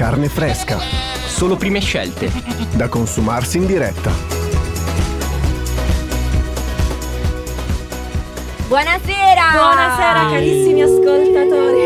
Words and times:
carne 0.00 0.30
fresca, 0.30 0.78
Solo 1.26 1.56
prime 1.56 1.78
scelte. 1.78 2.32
da 2.74 2.88
consumarsi 2.88 3.58
in 3.58 3.66
diretta. 3.66 4.10
Buonasera! 8.66 9.50
Buonasera 9.52 10.30
carissimi 10.30 10.80
ascoltatori. 10.80 11.80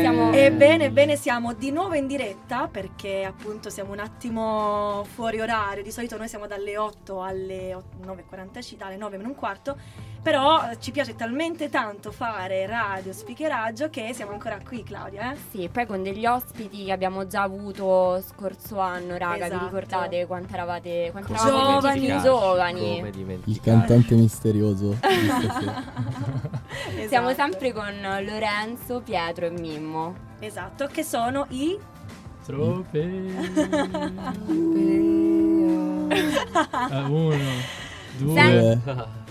Siamo... 0.00 0.32
Ebbene, 0.32 0.84
ebbene, 0.84 1.16
siamo 1.16 1.52
di 1.52 1.70
nuovo 1.72 1.92
in 1.92 2.06
diretta 2.06 2.70
perché 3.00 3.24
appunto 3.24 3.70
siamo 3.70 3.92
un 3.92 3.98
attimo 3.98 5.04
fuori 5.14 5.40
orario. 5.40 5.82
Di 5.82 5.90
solito 5.90 6.18
noi 6.18 6.28
siamo 6.28 6.46
dalle 6.46 6.76
8 6.76 7.22
alle 7.22 7.74
9.45, 8.04 8.76
dalle 8.76 8.96
9 8.96 9.16
meno 9.16 9.28
un 9.30 9.34
quarto. 9.34 9.76
Però 10.22 10.68
eh, 10.68 10.78
ci 10.78 10.90
piace 10.90 11.16
talmente 11.16 11.70
tanto 11.70 12.12
fare 12.12 12.66
radio, 12.66 13.10
speakeraggio 13.10 13.88
che 13.88 14.12
siamo 14.12 14.32
ancora 14.32 14.58
qui, 14.62 14.82
Claudia. 14.82 15.32
Eh? 15.32 15.36
Sì, 15.50 15.70
poi 15.72 15.86
con 15.86 16.02
degli 16.02 16.26
ospiti 16.26 16.84
che 16.84 16.92
abbiamo 16.92 17.26
già 17.26 17.40
avuto 17.40 18.20
scorso 18.20 18.78
anno, 18.80 19.16
raga, 19.16 19.46
Esatto. 19.46 19.58
vi 19.58 19.64
ricordate 19.64 20.26
quanto 20.26 20.52
eravate, 20.52 21.08
quanto 21.10 21.32
Come 21.32 21.48
eravamo 21.48 21.80
giovani. 21.80 22.20
giovani? 22.20 23.40
Il 23.46 23.60
cantante 23.62 24.14
misterioso 24.14 24.94
stasera. 25.00 25.84
Siamo 27.08 27.30
Esatto. 27.30 27.50
sempre 27.50 27.72
con 27.72 27.98
Lorenzo, 28.22 29.00
Pietro 29.00 29.46
e 29.46 29.50
Mimmo. 29.50 30.14
Esatto, 30.38 30.86
che 30.86 31.02
sono 31.02 31.46
i... 31.50 31.78
Ah, 36.52 37.06
uno, 37.08 37.36
due, 38.18 38.34
tre. 38.34 38.80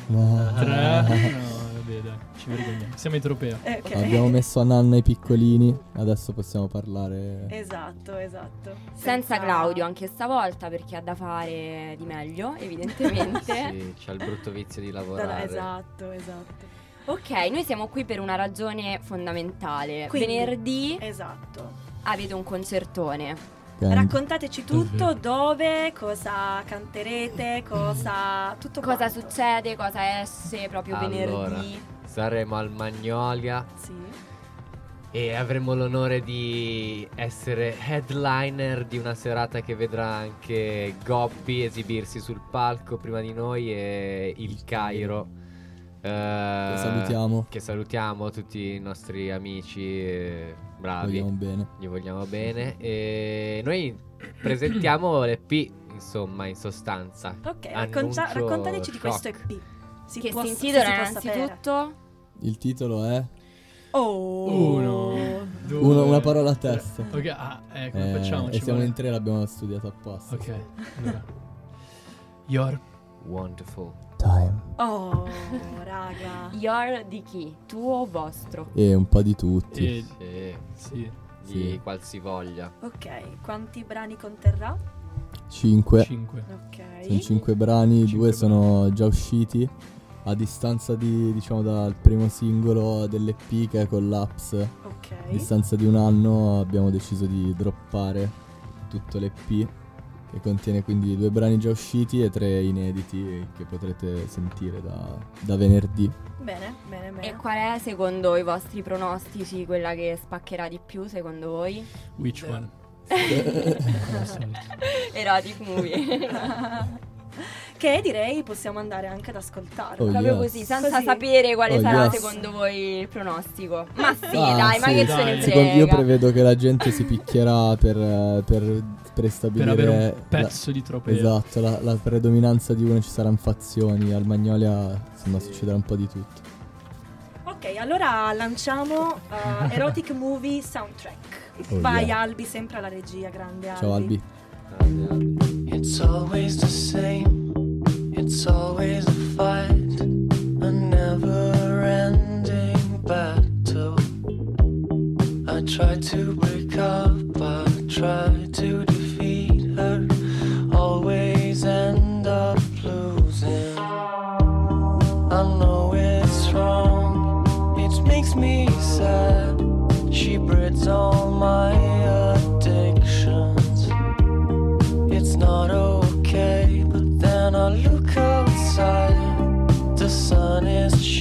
No, 0.08 0.36
vabbè, 0.36 2.02
dai, 2.02 2.14
ci 2.38 2.50
vergogniamo. 2.50 2.94
Siamo 2.96 3.16
in 3.18 3.22
tropeo. 3.22 3.58
eh, 3.64 3.82
ok. 3.84 3.96
Abbiamo 3.96 4.28
messo 4.30 4.60
a 4.60 4.64
nanna 4.64 4.96
i 4.96 5.02
piccolini, 5.04 5.78
adesso 5.94 6.32
possiamo 6.34 6.68
parlare. 6.68 7.46
Esatto, 7.50 8.18
esatto. 8.18 8.76
Senza 8.94 9.38
Claudio 9.40 9.86
anche 9.86 10.08
stavolta 10.08 10.70
perché 10.70 10.96
ha 10.96 11.02
da 11.02 11.16
fare 11.16 11.96
di 11.98 12.06
meglio, 12.06 12.56
evidentemente. 12.58 13.38
Sì, 13.70 13.94
c'ha 14.06 14.12
il 14.14 14.18
brutto 14.18 14.52
vizio 14.52 14.82
di 14.82 14.92
lavorare. 14.92 15.44
Esatto, 15.46 16.12
esatto. 16.12 16.66
Ok, 17.06 17.30
noi 17.52 17.64
siamo 17.64 17.88
qui 17.88 18.06
per 18.06 18.20
una 18.20 18.36
ragione 18.36 19.00
fondamentale. 19.02 20.08
Quindi- 20.08 20.28
Venerdì 20.28 20.98
Esatto. 21.00 21.88
Avete 22.04 22.34
un 22.34 22.44
concertone. 22.44 23.58
Can- 23.80 23.94
Raccontateci 23.94 24.66
tutto, 24.66 25.14
dove, 25.14 25.94
cosa 25.98 26.62
canterete, 26.66 27.64
cosa... 27.68 28.54
tutto 28.60 28.82
Cosa 28.82 29.10
quanto. 29.10 29.20
succede, 29.22 29.76
cosa 29.78 30.22
esce 30.22 30.68
proprio 30.68 30.98
Allora. 30.98 31.48
venerdì. 31.50 31.82
Saremo 32.06 32.56
al 32.58 32.72
Magnolia 32.72 33.66
Sì. 33.76 33.94
e 35.12 35.34
avremo 35.34 35.74
l'onore 35.76 36.22
di 36.22 37.08
essere 37.16 37.76
headliner 37.80 38.84
di 38.86 38.98
una 38.98 39.14
serata 39.14 39.62
che 39.62 39.76
vedrà 39.76 40.08
anche 40.08 40.96
Gobbi 41.06 41.64
esibirsi 41.64 42.20
sul 42.20 42.42
palco 42.52 42.98
prima 42.98 43.22
di 43.22 43.32
noi 43.32 43.72
e 43.72 44.34
il 44.38 44.64
Cairo. 44.66 45.28
Eh, 46.02 46.72
Che 46.72 46.78
salutiamo. 46.78 47.46
Che 47.50 47.60
salutiamo 47.60 48.30
tutti 48.30 48.76
i 48.76 48.80
nostri 48.80 49.32
amici 49.32 49.82
eh, 50.02 50.56
bravi. 50.80 51.20
Vogliamo 51.20 51.32
bene. 51.38 51.68
Gli 51.80 51.88
vogliamo 51.88 52.26
bene. 52.26 52.78
E 52.78 53.62
noi 53.66 53.98
presentiamo 54.42 55.24
l'EP, 55.24 55.52
insomma, 55.92 56.46
in 56.48 56.56
sostanza. 56.56 57.36
Ok, 57.46 57.70
racconta- 57.72 58.32
raccontateci 58.32 58.92
di 58.92 58.98
shock. 58.98 59.20
questo 59.20 59.28
EP. 59.54 59.60
Si 60.06 60.20
che 60.22 60.30
può- 60.30 60.42
si 60.44 60.50
intitola 60.50 60.84
innanzitutto 61.08 61.94
Il 62.42 62.58
titolo 62.58 63.04
è 63.06 63.24
Oh. 63.92 64.76
Uno, 64.76 65.46
due, 65.66 65.78
Uno- 65.80 66.06
una 66.06 66.20
parola 66.20 66.52
a 66.52 66.56
testa. 66.56 67.02
Ok, 67.12 67.26
ah, 67.36 67.62
eh, 67.74 67.90
come 67.92 68.12
Eh, 68.12 68.14
facciamo? 68.18 68.48
e 68.50 68.54
siamo 68.54 68.74
vuole- 68.74 68.86
in 68.86 68.94
tre, 68.94 69.10
l'abbiamo 69.10 69.46
studiato 69.48 69.88
apposta. 69.88 70.36
Ok, 70.36 70.54
allora. 71.00 71.24
Your 72.48 72.80
Wonderful. 73.26 73.92
Time. 74.20 74.62
Oh, 74.80 75.26
raga. 75.86 76.50
Your 76.52 77.06
di 77.08 77.24
chi? 77.24 77.56
Tuo 77.66 78.02
o 78.02 78.06
vostro? 78.06 78.68
E 78.74 78.94
un 78.94 79.08
po' 79.08 79.22
di 79.22 79.34
tutti. 79.34 80.06
e 80.18 80.58
Sì, 80.74 80.92
sì, 80.92 81.12
di 81.46 81.70
Sì. 81.72 81.80
qualsivoglia. 81.82 82.70
Ok, 82.82 83.42
quanti 83.42 83.86
brani 83.86 84.18
conterrà? 84.18 84.76
Cinque. 85.48 86.04
5. 86.04 86.44
Ok. 86.52 87.06
Sono 87.06 87.20
cinque 87.20 87.56
brani, 87.56 88.00
Cinque 88.06 88.18
due 88.18 88.32
sono 88.34 88.92
già 88.92 89.06
usciti. 89.06 89.68
A 90.26 90.36
distanza 90.36 90.96
di, 90.96 91.32
diciamo, 91.32 91.62
dal 91.62 91.96
primo 91.96 92.28
singolo 92.28 93.08
dell'EP 93.08 93.70
che 93.70 93.82
è 93.84 93.88
Collapse. 93.88 94.70
A 94.84 94.88
Ok. 94.88 95.30
distanza 95.30 95.78
di 95.78 95.86
un 95.86 95.96
anno 95.96 96.60
abbiamo 96.60 96.90
deciso 96.90 97.26
di 97.26 97.54
droppare 97.56 98.30
tutto 98.90 99.18
l'EP 99.18 99.68
che 100.32 100.40
contiene 100.42 100.84
quindi 100.84 101.18
due 101.18 101.30
brani 101.30 101.58
già 101.58 101.70
usciti 101.70 102.24
e 102.24 102.30
tre 102.30 102.62
inediti 102.62 103.48
che 103.58 103.66
potrete 103.66 104.28
sentire 104.28 104.82
da, 104.82 105.18
da 105.40 105.56
venerdì. 105.56 106.10
Bene, 106.42 106.76
bene, 106.88 107.12
bene. 107.12 107.28
E 107.28 107.36
qual 107.36 107.58
è 107.58 107.80
secondo 107.80 108.36
i 108.36 108.44
vostri 108.44 108.82
pronostici 108.82 109.66
quella 109.66 109.94
che 109.94 110.18
spaccherà 110.22 110.68
di 110.68 110.80
più 110.84 111.08
secondo 111.08 111.50
voi? 111.50 111.86
Which 112.18 112.46
one? 112.48 112.70
Erotic 115.14 115.60
movie. 115.60 116.30
Che 117.80 118.02
direi 118.04 118.44
possiamo 118.44 118.80
andare 118.80 119.08
anche 119.08 119.30
ad 119.30 119.38
ascoltarlo. 119.38 120.06
Oh, 120.06 120.10
Proprio 120.12 120.34
yes. 120.34 120.52
così, 120.52 120.66
senza 120.66 120.90
Così. 120.90 121.04
sapere 121.06 121.56
quale 121.56 121.78
Oh, 121.78 121.80
sarà 121.82 122.04
yes. 122.04 122.14
secondo 122.16 122.52
voi 122.52 123.00
il 123.00 123.08
pronostico. 123.08 123.86
Ma 123.96 124.14
sì, 124.20 124.36
Ah, 124.36 124.56
dai, 124.58 124.80
ma 124.80 124.88
sì. 124.88 124.94
che 124.96 125.06
Dai. 125.06 125.16
se 125.18 125.24
ne 125.24 125.42
Secondo- 125.42 125.70
frega. 125.70 125.74
io 125.76 125.88
prevedo 125.88 126.32
che 126.34 126.42
la 126.42 126.56
gente 126.56 126.92
si 126.92 127.04
picchierà 127.06 127.78
per, 127.78 127.96
per 127.96 128.44
Per 128.44 128.84
prestabilire 129.14 129.72
avere 129.72 129.90
un 129.90 129.98
la- 130.00 130.14
pezzo 130.28 130.72
di 130.72 130.82
tropeo. 130.84 131.16
esatto, 131.16 131.62
la, 131.62 131.80
la 131.82 131.96
predominanza 131.96 132.74
di 132.74 132.84
uno 132.84 133.00
ci 133.02 133.10
saranno 133.10 133.38
fazioni, 133.38 134.12
al 134.14 134.26
Magnolia 134.26 135.02
insomma 135.14 135.40
succederà 135.40 135.76
un 135.76 135.84
po' 135.84 135.96
di 135.96 136.08
tutto. 136.08 136.42
Ok, 137.46 137.76
allora 137.78 138.32
lanciamo 138.34 139.08
uh, 139.30 139.72
Erotic 139.72 140.12
Movie 140.16 140.62
Soundtrack. 140.62 141.38
Oh, 141.70 141.80
Vai 141.80 142.06
yeah. 142.06 142.20
Albi, 142.20 142.44
sempre 142.44 142.78
alla 142.78 142.90
regia, 142.90 143.30
grande 143.30 143.70
Albi. 143.70 143.80
Ciao 143.80 143.94
Albi. 143.94 144.22
It's 145.72 146.00
always 146.02 146.58
the 146.58 146.68
same. 146.68 147.49
It's 148.22 148.46
always 148.48 149.08
a 149.08 149.12
fight, 149.38 150.02
a 150.02 150.72
never 150.72 151.84
ending 151.84 153.02
battle. 153.04 153.98
I 155.48 155.62
try 155.62 155.96
to 155.96 156.36
break 156.36 156.78
up, 156.78 157.42
I 157.42 157.66
try 157.88 158.39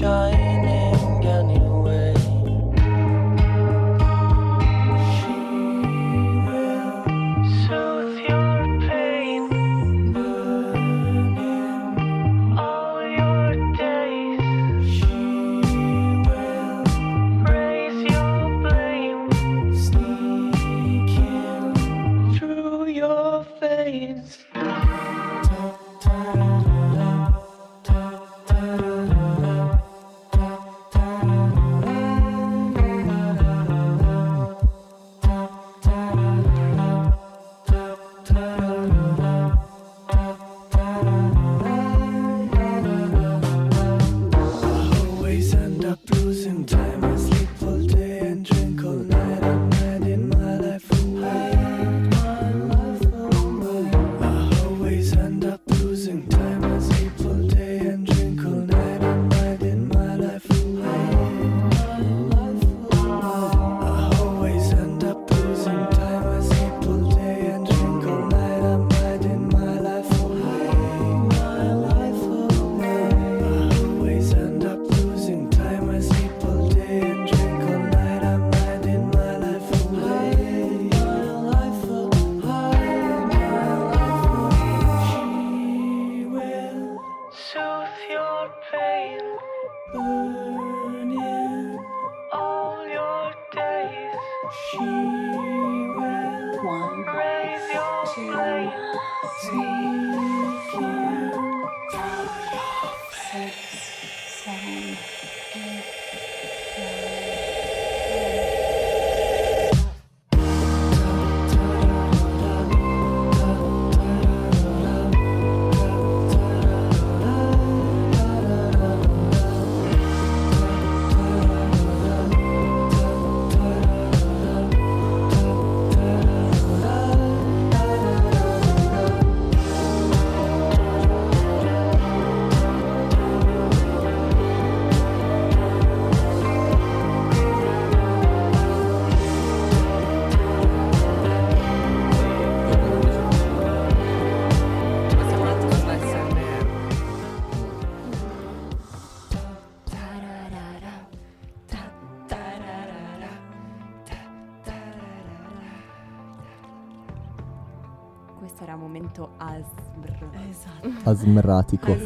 is 0.00 0.37
She 94.50 94.78
will 94.78 96.64
one, 96.64 97.04
two, 98.14 98.72
three. 99.42 99.87
Asmerratico. 161.28 161.96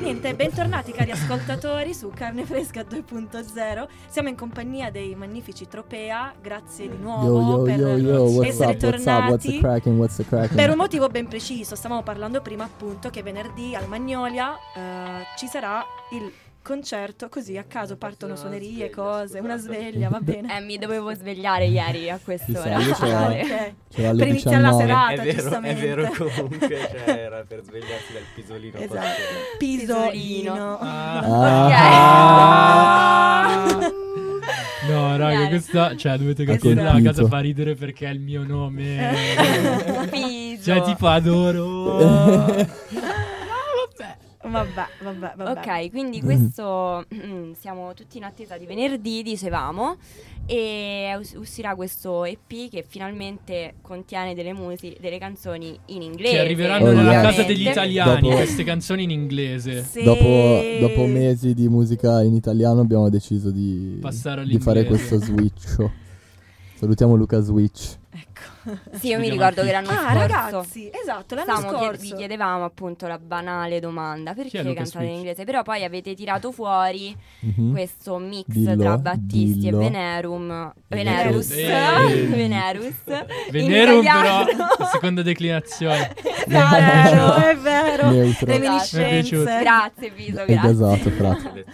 Niente, 0.00 0.34
bentornati 0.34 0.92
cari 0.92 1.10
ascoltatori 1.10 1.94
su 1.94 2.10
Carne 2.14 2.44
Fresca 2.44 2.82
2.0. 2.82 3.86
Siamo 4.08 4.28
in 4.28 4.36
compagnia 4.36 4.90
dei 4.90 5.14
magnifici 5.14 5.66
Tropea. 5.66 6.34
Grazie 6.40 6.88
di 6.90 6.96
nuovo 6.98 7.40
Yo 7.40 7.40
yo 7.40 7.62
per 7.62 7.78
yo 7.78 7.96
yo, 7.96 8.22
what's 8.24 8.48
essere 8.50 8.72
up, 8.72 8.82
what's 8.82 9.06
up, 9.06 9.28
what's 9.28 9.44
the 9.44 9.52
tornati. 9.52 9.58
cracking, 9.58 9.98
what's 9.98 10.16
the 10.16 10.24
cracking? 10.24 10.56
Per 10.56 10.70
un 10.70 10.76
motivo 10.76 11.08
ben 11.08 11.28
preciso, 11.28 11.74
stavamo 11.74 12.02
parlando 12.02 12.40
prima 12.40 12.64
appunto 12.64 13.10
che 13.10 13.22
venerdì 13.22 13.74
al 13.74 13.88
Magnolia 13.88 14.54
eh, 14.54 15.24
ci 15.36 15.46
sarà 15.46 15.82
il 16.12 16.30
concerto, 16.66 17.28
così 17.28 17.56
a 17.56 17.62
caso 17.62 17.96
partono 17.96 18.34
suonerie, 18.34 18.90
cose, 18.90 19.38
una 19.38 19.56
sveglia, 19.56 20.08
va 20.08 20.18
bene. 20.20 20.56
Eh, 20.56 20.60
mi 20.60 20.78
dovevo 20.78 21.14
svegliare 21.14 21.66
ieri 21.66 22.10
a 22.10 22.18
quest'ora. 22.22 22.80
sì, 22.80 22.88
io 22.88 22.94
c'ero- 22.94 23.16
Ah, 23.16 23.28
ok. 23.30 23.72
C'era 23.94 24.12
Per 24.14 24.26
iniziare 24.26 24.60
la 24.60 24.70
19. 24.70 24.80
serata, 24.86 25.12
è 25.12 25.16
vero, 25.16 25.28
è 25.28 25.34
giustamente. 25.34 25.80
vero 25.86 26.10
comunque, 26.16 26.68
cioè 26.68 27.04
era 27.06 27.44
per 27.46 27.62
svegliarsi 27.62 28.12
dal 28.12 28.22
pisolino. 28.34 28.78
Esatto. 28.78 29.22
Pisolino. 29.58 30.78
Ah. 33.68 33.92
No, 34.88 35.16
raga, 35.16 35.48
questa, 35.48 35.96
cioè, 35.96 36.16
dovete 36.16 36.44
capire, 36.44 36.82
la 36.82 37.00
casa 37.02 37.26
fa 37.26 37.38
ridere 37.40 37.74
perché 37.74 38.06
è 38.06 38.10
il 38.10 38.20
mio 38.20 38.44
nome. 38.44 39.14
Piso. 40.10 40.62
cioè, 40.62 40.82
tipo, 40.82 41.06
adoro. 41.08 42.46
Vabbè, 44.50 44.86
vabbè, 45.02 45.32
vabbè. 45.36 45.50
Ok, 45.60 45.90
quindi 45.90 46.20
questo 46.22 47.04
mm, 47.14 47.52
siamo 47.58 47.92
tutti 47.94 48.16
in 48.18 48.24
attesa 48.24 48.56
di 48.56 48.66
venerdì, 48.66 49.22
dicevamo, 49.22 49.96
e 50.46 51.14
us- 51.18 51.34
uscirà 51.36 51.74
questo 51.74 52.24
EP 52.24 52.68
che 52.70 52.84
finalmente 52.86 53.74
contiene 53.82 54.34
delle 54.34 54.52
musiche, 54.52 54.96
delle 55.00 55.18
canzoni 55.18 55.78
in 55.86 56.02
inglese. 56.02 56.34
Che 56.34 56.40
arriveranno 56.40 56.90
Oh, 56.90 56.92
nella 56.92 57.20
casa 57.20 57.42
degli 57.42 57.66
italiani, 57.66 58.20
Dopo- 58.28 58.34
queste 58.36 58.62
canzoni 58.64 59.02
in 59.02 59.10
inglese. 59.10 59.82
Se- 59.82 60.02
Dopo, 60.04 60.60
dopo 60.80 61.06
mesi 61.06 61.52
di 61.54 61.68
musica 61.68 62.22
in 62.22 62.34
italiano 62.34 62.80
abbiamo 62.80 63.08
deciso 63.08 63.50
di, 63.50 63.98
di 64.44 64.58
fare 64.60 64.84
questo 64.84 65.18
switch. 65.18 65.76
Salutiamo 66.76 67.14
Luca 67.16 67.40
Switch. 67.40 67.96
Ecco. 68.10 68.35
Sì, 68.92 69.08
io 69.08 69.18
mi 69.18 69.28
ricordo 69.30 69.62
che 69.62 69.70
l'anno 69.70 69.90
Ah, 69.90 69.94
scorso 69.96 70.14
ragazzi, 70.18 70.90
esatto, 70.92 71.34
l'anno 71.34 71.52
stavamo 71.56 71.78
chied- 71.78 71.94
scorso. 71.94 72.10
vi 72.10 72.14
chiedevamo 72.16 72.64
appunto 72.64 73.06
la 73.06 73.18
banale 73.18 73.80
domanda 73.80 74.34
perché 74.34 74.62
cantate 74.74 75.04
in 75.04 75.10
inglese, 75.14 75.44
però 75.44 75.62
poi 75.62 75.84
avete 75.84 76.14
tirato 76.14 76.50
fuori 76.52 77.16
Mhm. 77.40 77.70
questo 77.72 78.18
mix 78.18 78.46
Dillo, 78.48 78.76
tra 78.76 78.98
Battisti 78.98 79.58
dillo. 79.58 79.80
e 79.80 79.84
Venerum, 79.84 80.72
Venerus. 80.88 81.48
Venerus, 81.48 81.50
Eh. 81.50 82.26
Venerus, 82.26 82.94
in 83.06 83.50
Venerum, 83.52 84.02
però, 84.02 84.44
seconda 84.90 85.22
declinazione. 85.22 86.12
È 86.46 86.48
vero, 86.48 87.34
è 87.34 87.56
vero. 87.56 88.10
Reminiscenze. 88.40 89.58
Grazie 89.60 90.10
Piso, 90.10 90.44
grazie. 90.46 91.10
frate. 91.10 91.38
Intellettuale. 91.48 91.64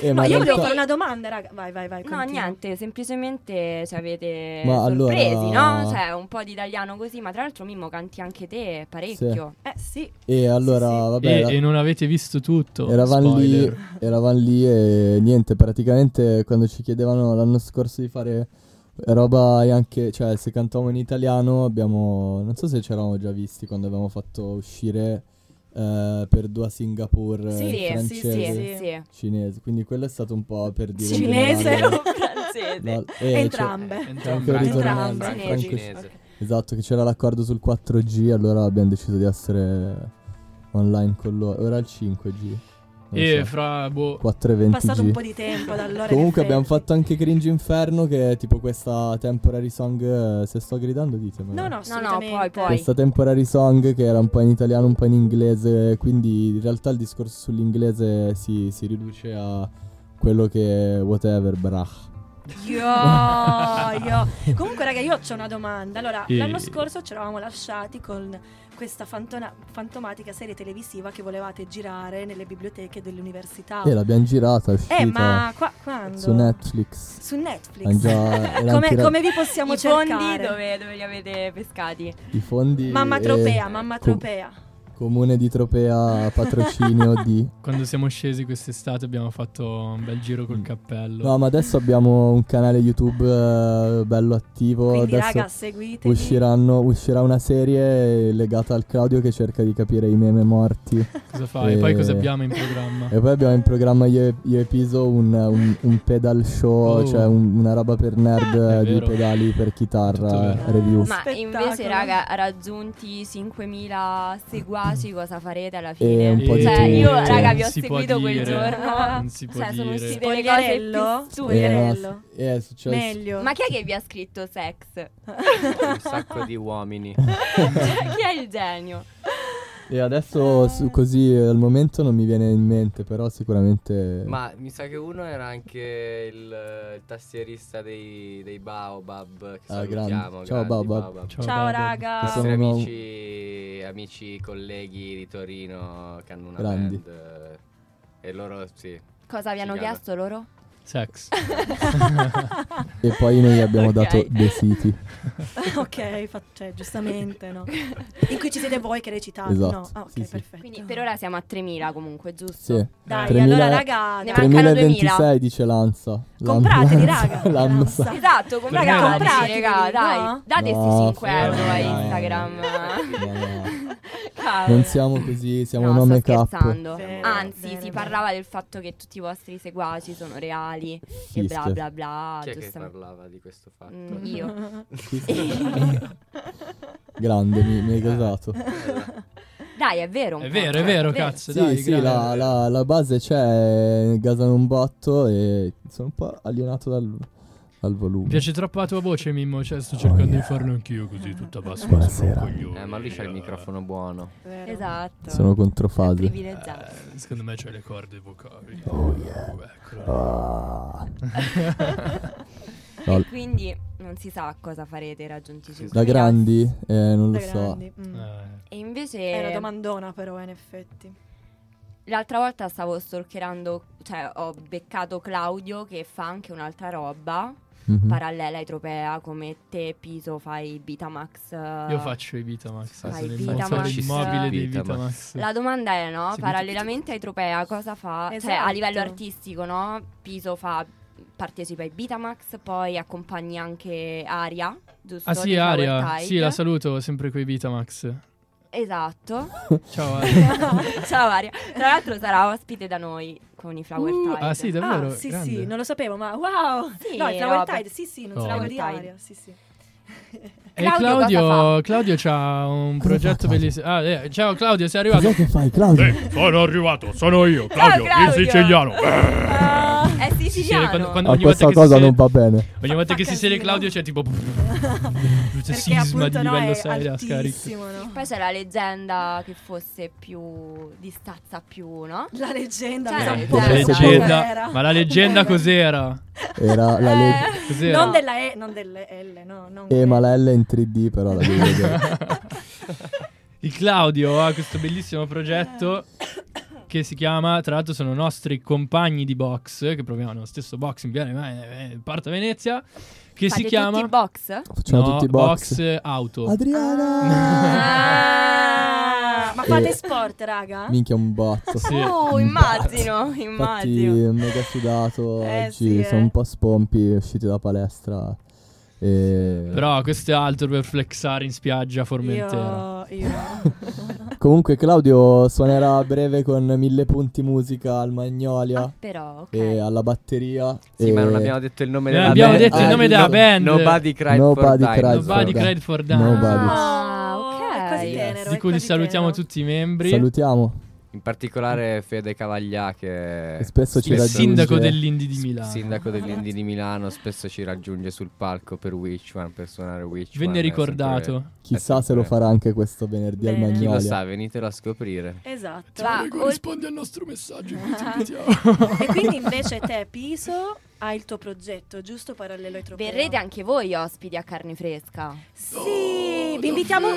Eh, 0.00 0.08
No, 0.08 0.14
ma 0.14 0.24
in 0.26 0.30
io 0.32 0.38
volevo 0.38 0.60
fare 0.60 0.72
una 0.72 0.84
domanda, 0.86 1.28
raga. 1.28 1.48
Vai, 1.52 1.72
vai, 1.72 1.88
vai. 1.88 2.02
No, 2.04 2.16
continua. 2.16 2.42
niente, 2.42 2.76
semplicemente 2.76 3.84
ci 3.86 3.94
avete 3.94 4.62
Ma 4.64 4.84
allora- 4.84 5.14
sorpresi, 5.16 5.50
no? 5.50 5.88
Cioè, 5.90 6.12
un 6.12 6.23
po' 6.28 6.42
di 6.42 6.52
italiano 6.52 6.96
così, 6.96 7.20
ma 7.20 7.30
tra 7.32 7.42
l'altro 7.42 7.64
Mimmo 7.64 7.88
canti 7.88 8.20
anche 8.20 8.46
te 8.46 8.86
parecchio. 8.88 9.54
Eh 9.62 9.72
sì. 9.76 10.10
E 10.24 10.46
allora, 10.46 10.88
Sì, 10.88 10.94
sì. 10.94 11.10
vabbè, 11.10 11.26
E, 11.28 11.38
era- 11.38 11.48
e 11.48 11.60
non 11.60 11.76
avete 11.76 12.06
visto 12.06 12.40
tutto. 12.40 12.88
eravamo 12.90 13.36
lì, 13.38 13.72
eravamo 14.00 14.38
lì 14.38 14.66
e 14.66 15.18
niente, 15.20 15.56
praticamente 15.56 16.44
quando 16.44 16.66
ci 16.66 16.82
chiedevano 16.82 17.34
l'anno 17.34 17.58
scorso 17.58 18.00
di 18.00 18.08
fare 18.08 18.48
roba 19.06 19.60
anche, 19.72 20.12
cioè 20.12 20.36
se 20.36 20.52
cantavamo 20.52 20.90
in 20.90 20.96
italiano 20.96 21.64
abbiamo, 21.64 22.42
non 22.44 22.54
so 22.54 22.68
se 22.68 22.80
ci 22.80 22.92
eravamo 22.92 23.18
già 23.18 23.32
visti 23.32 23.66
quando 23.66 23.86
abbiamo 23.88 24.08
fatto 24.08 24.42
uscire 24.52 25.22
eh, 25.74 26.26
per 26.28 26.48
due 26.48 26.66
a 26.66 26.68
Singapore 26.68 27.50
Sì, 27.50 27.64
il 27.64 27.70
sì, 27.70 28.14
sì, 28.14 28.20
francese, 28.20 28.76
sì, 28.76 28.76
sì. 28.84 29.02
cinese, 29.10 29.60
quindi 29.60 29.84
quello 29.84 30.04
è 30.04 30.08
stato 30.08 30.32
un 30.34 30.44
po' 30.44 30.70
per 30.72 30.92
dire... 30.92 31.14
in 31.14 31.20
Cinese 31.22 31.84
o 31.84 31.90
francese? 31.90 32.80
No, 32.82 33.04
eh, 33.18 33.32
Entrambe. 33.32 33.96
c'è- 33.96 34.02
c'è 34.04 34.10
Entrambe. 34.10 34.30
anche 34.30 34.50
il 34.50 34.58
ritornello 34.58 35.06
Entrambe. 35.10 35.40
franco- 35.42 35.60
Cinese. 35.60 36.10
Esatto, 36.38 36.74
che 36.74 36.80
c'era 36.82 37.02
l'accordo 37.04 37.42
sul 37.44 37.60
4G, 37.64 38.30
allora 38.32 38.64
abbiamo 38.64 38.88
deciso 38.88 39.16
di 39.16 39.24
essere 39.24 40.10
online 40.72 41.14
con 41.16 41.38
loro. 41.38 41.62
Ora 41.62 41.78
il 41.78 41.86
5G. 41.88 42.56
E 43.12 43.38
so, 43.40 43.44
fra, 43.44 43.88
boh, 43.90 44.18
420G. 44.22 44.66
È 44.66 44.70
passato 44.70 45.02
un 45.02 45.10
po' 45.12 45.20
di 45.20 45.34
tempo 45.34 45.74
da 45.74 45.84
allora. 45.84 46.06
Comunque 46.08 46.42
abbiamo 46.42 46.64
fatto 46.64 46.92
anche 46.92 47.16
Cringe 47.16 47.48
Inferno 47.48 48.06
che 48.06 48.32
è 48.32 48.36
tipo 48.36 48.58
questa 48.58 49.16
temporary 49.20 49.70
song, 49.70 50.42
eh, 50.42 50.46
se 50.46 50.58
sto 50.60 50.78
gridando 50.78 51.16
ditemelo. 51.16 51.54
No, 51.54 51.62
no, 51.62 51.68
No, 51.68 51.74
no, 51.74 51.78
assolutamente. 51.80 52.36
poi, 52.36 52.50
poi. 52.50 52.66
Questa 52.66 52.94
temporary 52.94 53.44
song 53.44 53.94
che 53.94 54.02
era 54.04 54.18
un 54.18 54.28
po' 54.28 54.40
in 54.40 54.48
italiano, 54.48 54.86
un 54.86 54.94
po' 54.94 55.04
in 55.04 55.12
inglese, 55.12 55.96
quindi 55.98 56.48
in 56.48 56.60
realtà 56.60 56.90
il 56.90 56.96
discorso 56.96 57.38
sull'inglese 57.50 58.34
si, 58.34 58.70
si 58.72 58.86
riduce 58.86 59.32
a 59.32 59.68
quello 60.18 60.46
che 60.48 61.00
whatever, 61.04 61.54
brah. 61.56 61.86
Io, 62.66 62.78
io. 64.06 64.28
Comunque, 64.54 64.84
raga, 64.84 65.00
io 65.00 65.14
ho 65.14 65.34
una 65.34 65.46
domanda. 65.48 65.98
Allora, 66.00 66.26
E- 66.26 66.36
l'anno 66.36 66.58
scorso 66.58 67.00
ci 67.02 67.12
eravamo 67.12 67.38
lasciati 67.38 68.00
con 68.00 68.38
questa 68.74 69.04
fantona- 69.04 69.52
fantomatica 69.72 70.32
serie 70.32 70.54
televisiva 70.54 71.10
che 71.10 71.22
volevate 71.22 71.66
girare 71.68 72.24
nelle 72.24 72.44
biblioteche 72.44 73.00
delle 73.02 73.20
università. 73.20 73.82
E 73.84 73.92
l'abbiamo 73.94 74.24
girata, 74.24 74.72
è 74.72 74.74
uscita 74.74 74.96
eh, 74.96 75.04
ma 75.06 75.52
qua- 75.56 75.72
quando? 75.82 76.18
su 76.18 76.32
Netflix. 76.32 77.20
Su 77.20 77.36
Netflix. 77.36 77.96
Già- 77.96 78.50
come, 78.60 78.88
anche- 78.88 79.02
come 79.02 79.20
vi 79.20 79.32
possiamo 79.34 79.72
I 79.74 79.78
fondi 79.78 80.08
cercare? 80.10 80.46
dove, 80.48 80.78
dove 80.78 80.94
li 80.94 81.02
avete 81.02 81.50
pescati? 81.54 82.12
I 82.30 82.40
fondi... 82.40 82.90
Mamma 82.90 83.16
e- 83.16 83.20
Tropea, 83.20 83.68
mamma 83.68 83.98
com- 83.98 84.18
Tropea. 84.18 84.50
Comune 84.96 85.36
di 85.36 85.48
Tropea, 85.48 86.30
patrocinio 86.32 87.14
di... 87.24 87.46
quando 87.60 87.84
siamo 87.84 88.06
scesi 88.08 88.44
quest'estate 88.44 89.04
abbiamo 89.04 89.28
fatto 89.30 89.66
un 89.96 90.04
bel 90.04 90.20
giro 90.20 90.46
col 90.46 90.62
cappello. 90.62 91.24
No, 91.24 91.36
ma 91.36 91.46
adesso 91.46 91.76
abbiamo 91.76 92.30
un 92.30 92.44
canale 92.44 92.78
YouTube 92.78 93.24
eh, 93.24 94.04
bello 94.04 94.34
attivo. 94.36 94.90
Quindi, 94.90 95.16
adesso 95.16 95.32
raga, 95.38 95.48
seguitemi. 95.48 96.14
usciranno, 96.14 96.78
uscirà 96.80 97.20
una 97.22 97.38
serie 97.40 98.30
legata 98.32 98.74
al 98.74 98.86
Claudio 98.86 99.20
che 99.20 99.32
cerca 99.32 99.62
di 99.64 99.72
capire 99.74 100.08
i 100.08 100.14
meme 100.14 100.44
morti. 100.44 101.04
Cosa 101.30 101.46
fai? 101.46 101.76
Poi 101.76 101.90
E- 101.90 101.94
cosa 101.96 102.12
abbiamo 102.12 102.44
in 102.44 102.50
programma? 102.50 103.08
e 103.10 103.18
poi 103.20 103.30
abbiamo 103.32 103.54
in 103.54 103.62
programma 103.62 104.06
io 104.06 104.22
e, 104.28 104.34
io 104.42 104.60
e 104.60 104.64
Piso 104.64 105.08
un, 105.08 105.32
un- 105.32 105.76
un 105.80 106.00
pedal 106.04 106.44
show, 106.44 106.98
Oh. 106.98 107.04
cioè 107.04 107.26
un- 107.26 107.58
una 107.58 107.72
roba 107.74 107.96
per 107.96 108.16
nerd 108.16 108.82
di 108.82 109.00
pedali 109.04 109.50
per 109.50 109.72
chitarra 109.72 110.54
review. 110.66 110.98
Ma 111.04 111.20
Spettacolo. 111.20 111.38
invece, 111.64 111.88
raga, 111.88 112.24
raggiunti 112.36 113.22
5.000 113.24 114.38
seguaci, 114.90 115.12
cosa 115.12 115.40
farete 115.40 115.76
alla 115.76 115.90
E 115.90 115.94
fine? 115.94 116.28
un 116.30 116.42
po' 116.46 116.54
di 116.56 116.62
Cioè, 116.62 116.74
tutto. 116.76 116.86
io, 116.88 117.10
Non 117.12 117.26
raga, 117.26 117.54
vi 117.54 117.62
ho 117.62 117.66
si 117.70 117.80
seguito 117.80 118.20
quel 118.20 118.32
dire. 118.32 118.44
giorno. 118.44 119.06
Non 119.06 119.28
si 119.28 119.46
può 119.48 119.60
Cioè, 119.62 119.72
sono 119.74 119.90
dire. 119.92 120.04
uscite 120.06 120.28
le 120.28 120.42
cose 120.42 120.78
più 120.90 120.98
Eh, 121.00 121.24
stupide. 121.30 122.20
Eh, 122.36 122.56
è 122.56 122.60
successo. 122.60 122.88
Meglio. 122.96 123.42
Ma 123.42 123.52
chi 123.52 123.62
è 123.68 123.72
che 123.72 123.82
vi 123.82 123.92
ha 123.92 124.00
scritto 124.00 124.46
sex? 124.46 124.76
Un 125.24 125.98
sacco 126.00 126.44
di 126.44 126.56
uomini. 126.56 127.14
chi 127.14 128.22
è 128.22 128.40
il 128.40 128.48
genio? 128.48 129.04
E 129.88 129.98
adesso 129.98 130.66
su- 130.68 130.90
così 130.90 131.34
eh, 131.34 131.46
al 131.46 131.56
momento 131.56 132.02
non 132.02 132.14
mi 132.14 132.24
viene 132.24 132.50
in 132.50 132.64
mente, 132.66 133.04
però 133.04 133.28
sicuramente... 133.28 134.24
Ma 134.26 134.52
mi 134.56 134.70
sa 134.70 134.86
che 134.86 134.96
uno 134.96 135.22
era 135.24 135.44
anche 135.46 136.30
il, 136.32 136.38
il 136.96 137.02
tastierista 137.04 137.82
dei, 137.82 138.42
dei 138.42 138.58
Baobab. 138.58 139.58
Che 139.58 139.72
Ah, 139.72 139.84
grandi. 139.84 140.10
Ciao, 140.10 140.42
grandi 140.42 140.66
Baobab. 140.86 141.26
Ciao, 141.26 141.44
Ciao, 141.44 141.70
raga. 141.70 142.20
Che 142.20 142.26
I 142.26 142.28
sono- 142.30 142.56
nostri 142.56 143.82
amici, 143.82 143.82
amici, 143.84 144.40
colleghi 144.40 145.16
di 145.16 145.28
Torino 145.28 146.20
che 146.24 146.32
hanno 146.32 146.48
una 146.48 146.58
Grandi. 146.58 146.96
band. 146.96 147.16
eh, 148.22 148.28
E 148.28 148.32
loro, 148.32 148.66
sì. 148.72 148.98
Cosa 149.26 149.52
vi 149.52 149.60
hanno 149.60 149.74
chiesto 149.76 150.14
loro? 150.14 150.46
Sex. 150.84 151.28
E 153.00 153.08
poi 153.18 153.40
noi 153.40 153.60
abbiamo 153.60 153.88
Ok. 153.88 153.92
dato 153.94 154.26
The 154.28 154.48
City. 154.50 154.94
ok, 155.76 156.26
fa- 156.26 156.42
cioè, 156.52 156.72
giustamente, 156.74 157.50
no? 157.50 157.64
In 158.28 158.38
cui 158.38 158.50
ci 158.50 158.58
siete 158.58 158.78
voi 158.78 159.00
che 159.00 159.08
recitate, 159.10 159.52
Esatto, 159.54 159.70
no? 159.72 159.88
Ah, 159.92 160.00
ok, 160.02 160.10
sì, 160.12 160.20
perfetto. 160.20 160.58
Quindi 160.58 160.82
per 160.82 160.98
ora 160.98 161.16
siamo 161.16 161.36
a 161.36 161.42
3.000 161.48 161.92
comunque, 161.92 162.34
giusto? 162.34 162.76
Sì. 162.78 162.86
Dai, 163.02 163.26
3000 163.26 163.54
allora, 163.64 163.76
raga, 163.78 164.18
Ne 164.22 164.32
dai. 164.32 164.46
mancano 164.48 164.72
3026 164.72 165.38
dice 165.38 165.64
Lanza. 165.64 166.10
Lan- 166.10 166.22
Comprateli, 166.54 167.04
raga. 167.06 167.42
Lanza. 167.50 168.02
sa. 168.04 168.14
Esatto, 168.14 168.48
Per 168.48 168.60
comprateli, 168.60 168.92
me 168.92 169.00
comprateli, 169.08 169.60
raga, 169.60 169.84
no? 169.84 169.90
dai. 169.90 170.40
Date 170.44 170.70
No, 170.72 170.84
questi 170.84 171.04
5 171.04 171.28
fermo, 171.28 171.56
euro 171.56 171.70
a. 171.70 171.78
Instagram. 171.78 172.52
No, 172.54 173.32
no. 173.32 173.83
Non 174.68 174.84
siamo 174.84 175.20
così, 175.20 175.64
siamo 175.64 175.86
No, 175.86 175.92
no, 175.92 176.04
sto 176.04 176.14
make 176.14 176.32
up. 176.32 176.46
scherzando. 176.48 176.94
Bene, 176.96 177.20
Anzi, 177.20 177.60
bene, 177.60 177.74
si 177.74 177.78
bene. 177.78 177.90
parlava 177.92 178.32
del 178.32 178.44
fatto 178.44 178.80
che 178.80 178.94
tutti 178.96 179.18
i 179.18 179.20
vostri 179.20 179.58
seguaci 179.58 180.14
sono 180.14 180.38
reali 180.38 180.94
e 180.94 181.00
Fischia. 181.06 181.62
bla 181.62 181.72
bla 181.72 181.90
bla. 181.90 182.40
Chi 182.44 182.50
è 182.50 182.70
parlava 182.70 183.26
di 183.28 183.40
questo 183.40 183.70
fatto? 183.76 183.92
Mm, 183.94 184.24
io. 184.24 184.84
Grande, 187.16 187.62
mi, 187.62 187.80
mi 187.82 187.92
hai 187.92 188.00
gasato. 188.00 188.52
Dai, 189.76 189.98
è 189.98 190.08
vero. 190.08 190.36
un 190.36 190.42
È 190.44 190.46
po', 190.46 190.52
vero, 190.52 190.78
è 190.78 190.84
vero, 190.84 191.10
cazzo. 191.12 191.50
Sì, 191.52 191.58
dai, 191.58 191.76
sì, 191.78 191.90
la, 192.00 192.34
la- 192.36 192.68
la 192.68 192.84
base 192.84 193.18
c'è, 193.18 194.16
gasano 194.18 194.54
un 194.54 194.66
botto 194.68 195.26
e 195.26 195.72
sono 195.88 196.08
un 196.08 196.14
po' 196.14 196.38
alienato 196.42 196.90
dal, 196.90 197.12
al 197.84 197.96
volume. 197.96 198.24
Mi 198.24 198.30
piace 198.30 198.52
troppo 198.52 198.80
la 198.80 198.86
tua 198.86 199.00
voce, 199.00 199.32
Mimmo. 199.32 199.62
Cioè, 199.64 199.80
sto 199.80 199.96
cercando 199.96 200.34
di 200.36 200.42
farlo 200.42 200.72
anch'io 200.72 201.06
così, 201.08 201.34
tutta 201.34 201.60
bassa. 201.60 201.86
Buonasera. 201.86 202.40
coglione. 202.40 202.80
Eh, 202.82 202.84
ma 202.86 202.98
lui 202.98 203.10
c'ha 203.10 203.22
il 203.22 203.30
microfono 203.30 203.80
buono. 203.82 204.30
Vero. 204.42 204.70
Esatto. 204.70 205.30
Sono 205.30 205.54
controfase. 205.54 206.24
Eh, 206.24 207.18
secondo 207.18 207.42
me 207.44 207.54
c'hai 207.56 207.72
le 207.72 207.82
corde 207.82 208.18
vocali. 208.20 208.82
Oh, 208.86 209.14
yeah. 209.22 209.54
Ah. 210.06 211.06
No, 213.06 213.18
E 213.18 213.24
quindi 213.26 213.76
non 213.98 214.16
si 214.16 214.30
sa 214.30 214.54
cosa 214.58 214.84
farete 214.86 215.26
raggiunti 215.26 215.74
sui 215.74 215.88
da 215.88 216.04
grandi, 216.04 216.62
eh, 216.86 216.94
non 216.94 217.32
lo 217.32 217.38
Da 217.38 217.40
so. 217.40 217.52
grandi, 217.76 217.92
mm. 218.00 218.14
Eh. 218.14 218.28
E 218.68 218.78
invece 218.78 219.18
È 219.32 219.40
una 219.40 219.50
domandona 219.52 220.12
però, 220.12 220.40
in 220.42 220.48
effetti. 220.48 221.12
l'altra 222.04 222.38
volta 222.38 222.68
stavo 222.68 222.98
stalkerando, 222.98 223.82
cioè 224.02 224.30
ho 224.34 224.54
beccato 224.68 225.20
Claudio 225.20 225.84
che 225.84 226.06
fa 226.10 226.24
anche 226.26 226.52
un'altra 226.52 226.88
roba 226.90 227.52
Mhm. 227.86 228.08
parallela 228.08 228.58
ai 228.58 228.64
Tropea 228.64 229.20
come 229.20 229.56
te 229.68 229.94
Piso 229.98 230.38
fai 230.38 230.80
Bitamax. 230.82 231.52
eh, 231.52 231.86
Io 231.90 231.98
faccio 231.98 232.36
i 232.36 232.42
Vitamax. 232.42 232.88
Fai 233.00 233.12
Sono 233.12 233.24
il 233.32 233.36
Vitamax. 233.36 233.68
motore 233.70 233.88
immobile 233.90 234.50
dei 234.50 234.66
Vitamax. 234.66 234.86
Vitamax. 234.94 235.34
La 235.34 235.52
domanda 235.52 235.92
è, 235.92 236.10
no? 236.10 236.32
Sì, 236.34 236.40
Parallelamente 236.40 237.12
ai 237.12 237.18
Tropea 237.18 237.66
cosa 237.66 237.94
fa? 237.94 238.28
Cioè, 238.28 238.34
a 238.52 238.54
Esatto. 238.54 238.72
livello 238.72 239.00
artistico, 239.00 239.64
no? 239.64 240.00
Piso 240.22 240.56
fa 240.56 240.84
partecipa 241.36 241.82
ai 241.82 241.90
Bitamax, 241.90 242.58
poi 242.62 242.96
accompagni 242.96 243.58
anche 243.58 244.24
Aria, 244.26 244.76
giusto? 245.02 245.28
Ah 245.28 245.34
sì, 245.34 245.52
Flower 245.52 245.88
Aria. 245.88 246.18
Sì, 246.24 246.38
la 246.38 246.50
saluto 246.50 247.00
sempre 247.00 247.30
coi 247.30 247.44
Vitamax. 247.44 248.12
Esatto. 248.70 249.48
Ciao 249.90 250.14
Aria. 250.16 250.56
Ciao 251.06 251.28
Aria. 251.28 251.50
Tra 251.74 251.86
l'altro 251.88 252.18
sarà 252.18 252.48
ospite 252.48 252.86
da 252.88 252.98
noi 252.98 253.38
con 253.64 253.76
i 253.78 253.82
Flower 253.84 254.12
Uh, 254.12 254.34
Tide. 254.34 254.44
ah 254.46 254.54
sì, 254.54 254.70
davvero? 254.70 255.06
ah, 255.06 255.10
sì, 255.14 255.28
Grande. 255.28 255.50
sì, 255.50 255.64
non 255.66 255.76
lo 255.78 255.84
sapevo, 255.84 256.16
ma 256.16 256.34
wow! 256.36 256.90
Sì, 257.00 257.16
no, 257.16 257.28
il 257.30 257.36
Flower 257.36 257.58
roba. 257.60 257.76
Tide, 257.76 257.88
sì, 257.88 258.04
sì, 258.04 258.26
non 258.26 258.36
Oh. 258.36 258.40
sapevo 258.42 258.66
di 258.66 258.78
aria, 258.78 259.14
sì, 259.16 259.34
sì. 259.34 259.52
E 260.76 260.82
Claudio 260.82 261.16
Claudio? 261.16 261.80
Claudio 261.82 262.14
c'ha 262.16 262.66
un 262.66 262.98
Cosa 262.98 263.08
progetto 263.08 263.46
bellissimo. 263.48 263.86
Ah, 263.86 264.02
eh, 264.02 264.30
ciao 264.30 264.54
Claudio, 264.54 264.86
sei 264.88 265.00
arrivato? 265.00 265.22
Cos'è 265.22 265.34
che 265.36 265.46
fai, 265.46 265.70
Claudio? 265.70 266.04
Eh, 266.04 266.30
sono 266.30 266.62
arrivato, 266.62 267.12
sono 267.14 267.46
io, 267.46 267.66
Claudio, 267.68 268.02
il 268.02 268.08
Claudio. 268.08 268.32
siciliano. 268.44 268.92
Ah, 268.92 269.83
siciliano. 270.60 270.88
quando- 270.88 271.10
quando- 271.10 271.30
Ah, 271.30 271.32
ogni 271.32 271.42
volta 271.44 271.64
questa 271.64 271.66
che 271.66 271.72
si 271.72 271.78
cosa 271.94 271.98
non 271.98 272.14
va 272.14 272.28
bene. 272.28 272.66
Ogni 272.82 272.94
volta 272.94 273.12
Fa 273.12 273.14
che 273.14 273.24
si 273.24 273.36
siede. 273.36 273.58
Claudio 273.58 273.88
c'è 273.88 274.02
tipo 274.02 274.22
Perché 275.64 275.72
sisma 275.74 276.00
appunto 276.02 276.28
di 276.28 276.44
livello 276.44 276.70
è 276.70 276.74
6 276.74 277.02
da 277.02 277.16
no? 277.90 278.10
Poi 278.12 278.24
c'è 278.26 278.38
la 278.38 278.50
leggenda 278.50 279.42
che 279.44 279.54
fosse 279.54 280.10
più 280.18 280.90
di 281.00 281.10
stazza 281.10 281.62
più, 281.66 282.04
no? 282.04 282.28
La 282.32 282.52
leggenda, 282.52 283.10
Cioè, 283.10 283.18
sa 283.20 283.24
la 283.24 283.32
un 283.32 283.46
po' 283.48 283.56
leggenda. 283.58 283.98
Leggenda. 284.00 284.70
Ma 284.72 284.80
la 284.82 284.92
leggenda 284.92 285.44
cos'era? 285.46 286.22
Era 286.56 286.98
la 286.98 287.14
le- 287.14 287.28
Eh, 287.30 287.66
Cos'era? 287.68 287.98
Non 288.02 288.10
della 288.12 288.36
E, 288.38 288.52
non 288.56 288.72
delle 288.72 289.06
L, 289.22 289.46
no, 289.46 289.68
non 289.72 289.86
Eh, 289.88 290.04
ma 290.04 290.18
la 290.18 290.36
L 290.36 290.46
è 290.48 290.52
in 290.52 290.64
3D, 290.68 291.10
però 291.10 291.32
la 291.32 291.40
devi 291.40 291.58
vedere. 291.58 292.18
Il 293.60 293.72
Claudio 293.74 294.44
ha 294.44 294.52
questo 294.52 294.78
bellissimo 294.78 295.26
progetto 295.26 296.04
che 296.94 297.02
si 297.02 297.16
chiama, 297.16 297.60
tra 297.60 297.74
l'altro 297.74 297.92
sono 297.92 298.14
nostri 298.14 298.60
compagni 298.60 299.24
di 299.24 299.34
box, 299.34 299.96
che 299.96 300.04
proviamo 300.04 300.30
nello 300.32 300.44
stesso 300.44 300.78
box 300.78 301.02
in 301.02 301.10
Viale 301.10 301.90
eh, 301.90 301.98
Porta 302.00 302.30
Venezia, 302.30 302.80
che 303.32 303.48
fate 303.48 303.62
si 303.62 303.66
chiama... 303.66 303.96
tutti 303.98 304.08
box? 304.10 304.62
Facciamo 304.72 305.02
No, 305.02 305.10
tutti 305.16 305.26
box. 305.26 305.74
box 305.74 305.98
auto. 306.02 306.46
Adriana! 306.46 307.20
Ah, 309.48 309.52
ma 309.56 309.62
fate 309.64 309.88
Eh. 309.88 309.92
sport, 309.92 310.40
raga? 310.42 310.86
Minchia 310.88 311.16
un 311.16 311.34
botto. 311.34 311.78
Sì. 311.78 311.94
Oh, 311.96 312.38
immagino, 312.38 313.24
Infatti 313.26 313.42
immagino. 313.42 314.32
mega 314.32 314.62
sudato 314.62 315.42
Eh, 315.42 315.64
oggi, 315.66 315.72
sì, 315.74 315.98
eh. 315.98 316.04
siamo 316.04 316.22
un 316.22 316.30
po' 316.30 316.44
spompi, 316.44 317.10
usciti 317.10 317.44
da 317.46 317.58
palestra. 317.58 318.36
E... 319.04 319.70
Però 319.74 320.00
questo 320.00 320.30
è 320.30 320.34
altro 320.34 320.66
per 320.66 320.82
flexare 320.82 321.44
in 321.44 321.52
spiaggia 321.52 322.02
a 322.02 322.04
Formentera. 322.06 323.04
Io, 323.10 323.18
io. 323.18 323.28
Comunque 324.38 324.76
Claudio 324.76 325.46
suonerà 325.48 325.96
a 325.96 326.04
breve 326.04 326.42
con 326.42 326.64
mille 326.78 327.04
punti 327.04 327.42
musica 327.42 327.98
al 328.00 328.12
Magnolia 328.12 328.80
Ah, 328.80 328.92
però, 328.98 329.40
ok. 329.42 329.52
e 329.52 329.78
alla 329.78 330.02
batteria. 330.02 330.78
Sì, 330.96 331.08
e... 331.08 331.12
ma 331.12 331.24
non 331.24 331.34
abbiamo 331.34 331.58
detto 331.58 331.82
il 331.82 331.90
nome 331.90 332.12
della 332.12 332.28
abbiamo 332.28 332.52
band. 332.52 332.62
detto 332.64 332.78
il 332.80 332.86
nome 332.88 333.02
no- 333.02 333.08
della 333.08 333.28
band. 333.28 333.66
Nobody 333.66 334.12
cried 334.14 334.38
Nobody 334.38 334.84
for 334.84 334.92
cried 334.94 335.14
Nobody 335.14 335.52
cried 335.52 335.78
for 335.80 336.02
Dino. 336.02 336.24
Nobody. 336.24 336.66
Ah, 336.68 337.02
Oh, 337.36 337.94
ok. 337.96 338.00
Tenero, 338.00 338.50
Di 338.50 338.58
cui 338.58 338.78
salutiamo 338.80 339.26
tenero. 339.30 339.42
tutti 339.42 339.60
i 339.60 339.64
membri. 339.64 340.08
Salutiamo. 340.08 340.72
In 341.14 341.22
particolare 341.22 342.02
Fede 342.04 342.34
Cavaglia 342.34 342.92
che 342.92 343.58
E 343.58 343.62
spesso 343.62 344.00
ci 344.02 344.10
il 344.12 344.18
raggiunge. 344.18 344.40
sindaco 344.42 344.78
dell'Indy 344.78 345.28
di 345.28 345.38
Milano. 345.38 345.70
sindaco 345.70 346.10
dell'Indy 346.10 346.52
di 346.52 346.64
Milano 346.64 347.08
spesso 347.08 347.48
ci 347.48 347.62
raggiunge 347.62 348.10
sul 348.10 348.30
palco 348.36 348.76
per 348.76 348.94
Witchman 348.94 349.52
per 349.52 349.68
suonare 349.68 350.02
Witchman 350.02 350.46
Venne 350.46 350.58
è 350.58 350.62
ricordato. 350.62 351.22
sempre- 351.30 351.50
Chissà 351.62 352.02
se 352.02 352.14
lo 352.14 352.22
sempre- 352.22 352.24
farà 352.24 352.48
anche 352.50 352.72
questo 352.72 353.06
venerdì 353.06 353.46
al 353.46 353.54
Bene. 353.54 353.66
chi 353.74 353.84
lo 353.84 353.90
Magnolia. 353.90 354.00
sa 354.08 354.24
venitelo 354.24 354.66
a 354.66 354.70
scoprire 354.72 355.36
Esatto. 355.42 356.02
Ma 356.02 356.22
ol- 356.22 356.48
rispondi 356.48 356.86
al 356.86 356.92
nostro 356.92 357.24
messaggio. 357.24 357.76
e 358.98 359.06
quindi 359.06 359.36
invece 359.36 359.78
te, 359.78 360.08
Piso, 360.10 360.78
hai 360.98 361.16
il 361.16 361.24
tuo 361.24 361.38
progetto, 361.38 362.00
giusto 362.00 362.34
parallelo 362.34 362.76
ai 362.76 362.82
tropei? 362.82 363.10
verrete 363.10 363.36
anche 363.36 363.62
voi 363.62 363.94
ospiti 363.94 364.36
a 364.36 364.42
carne 364.42 364.74
fresca. 364.74 365.36
Sì, 365.52 366.56
vi 366.58 366.68
invitiamo, 366.68 367.10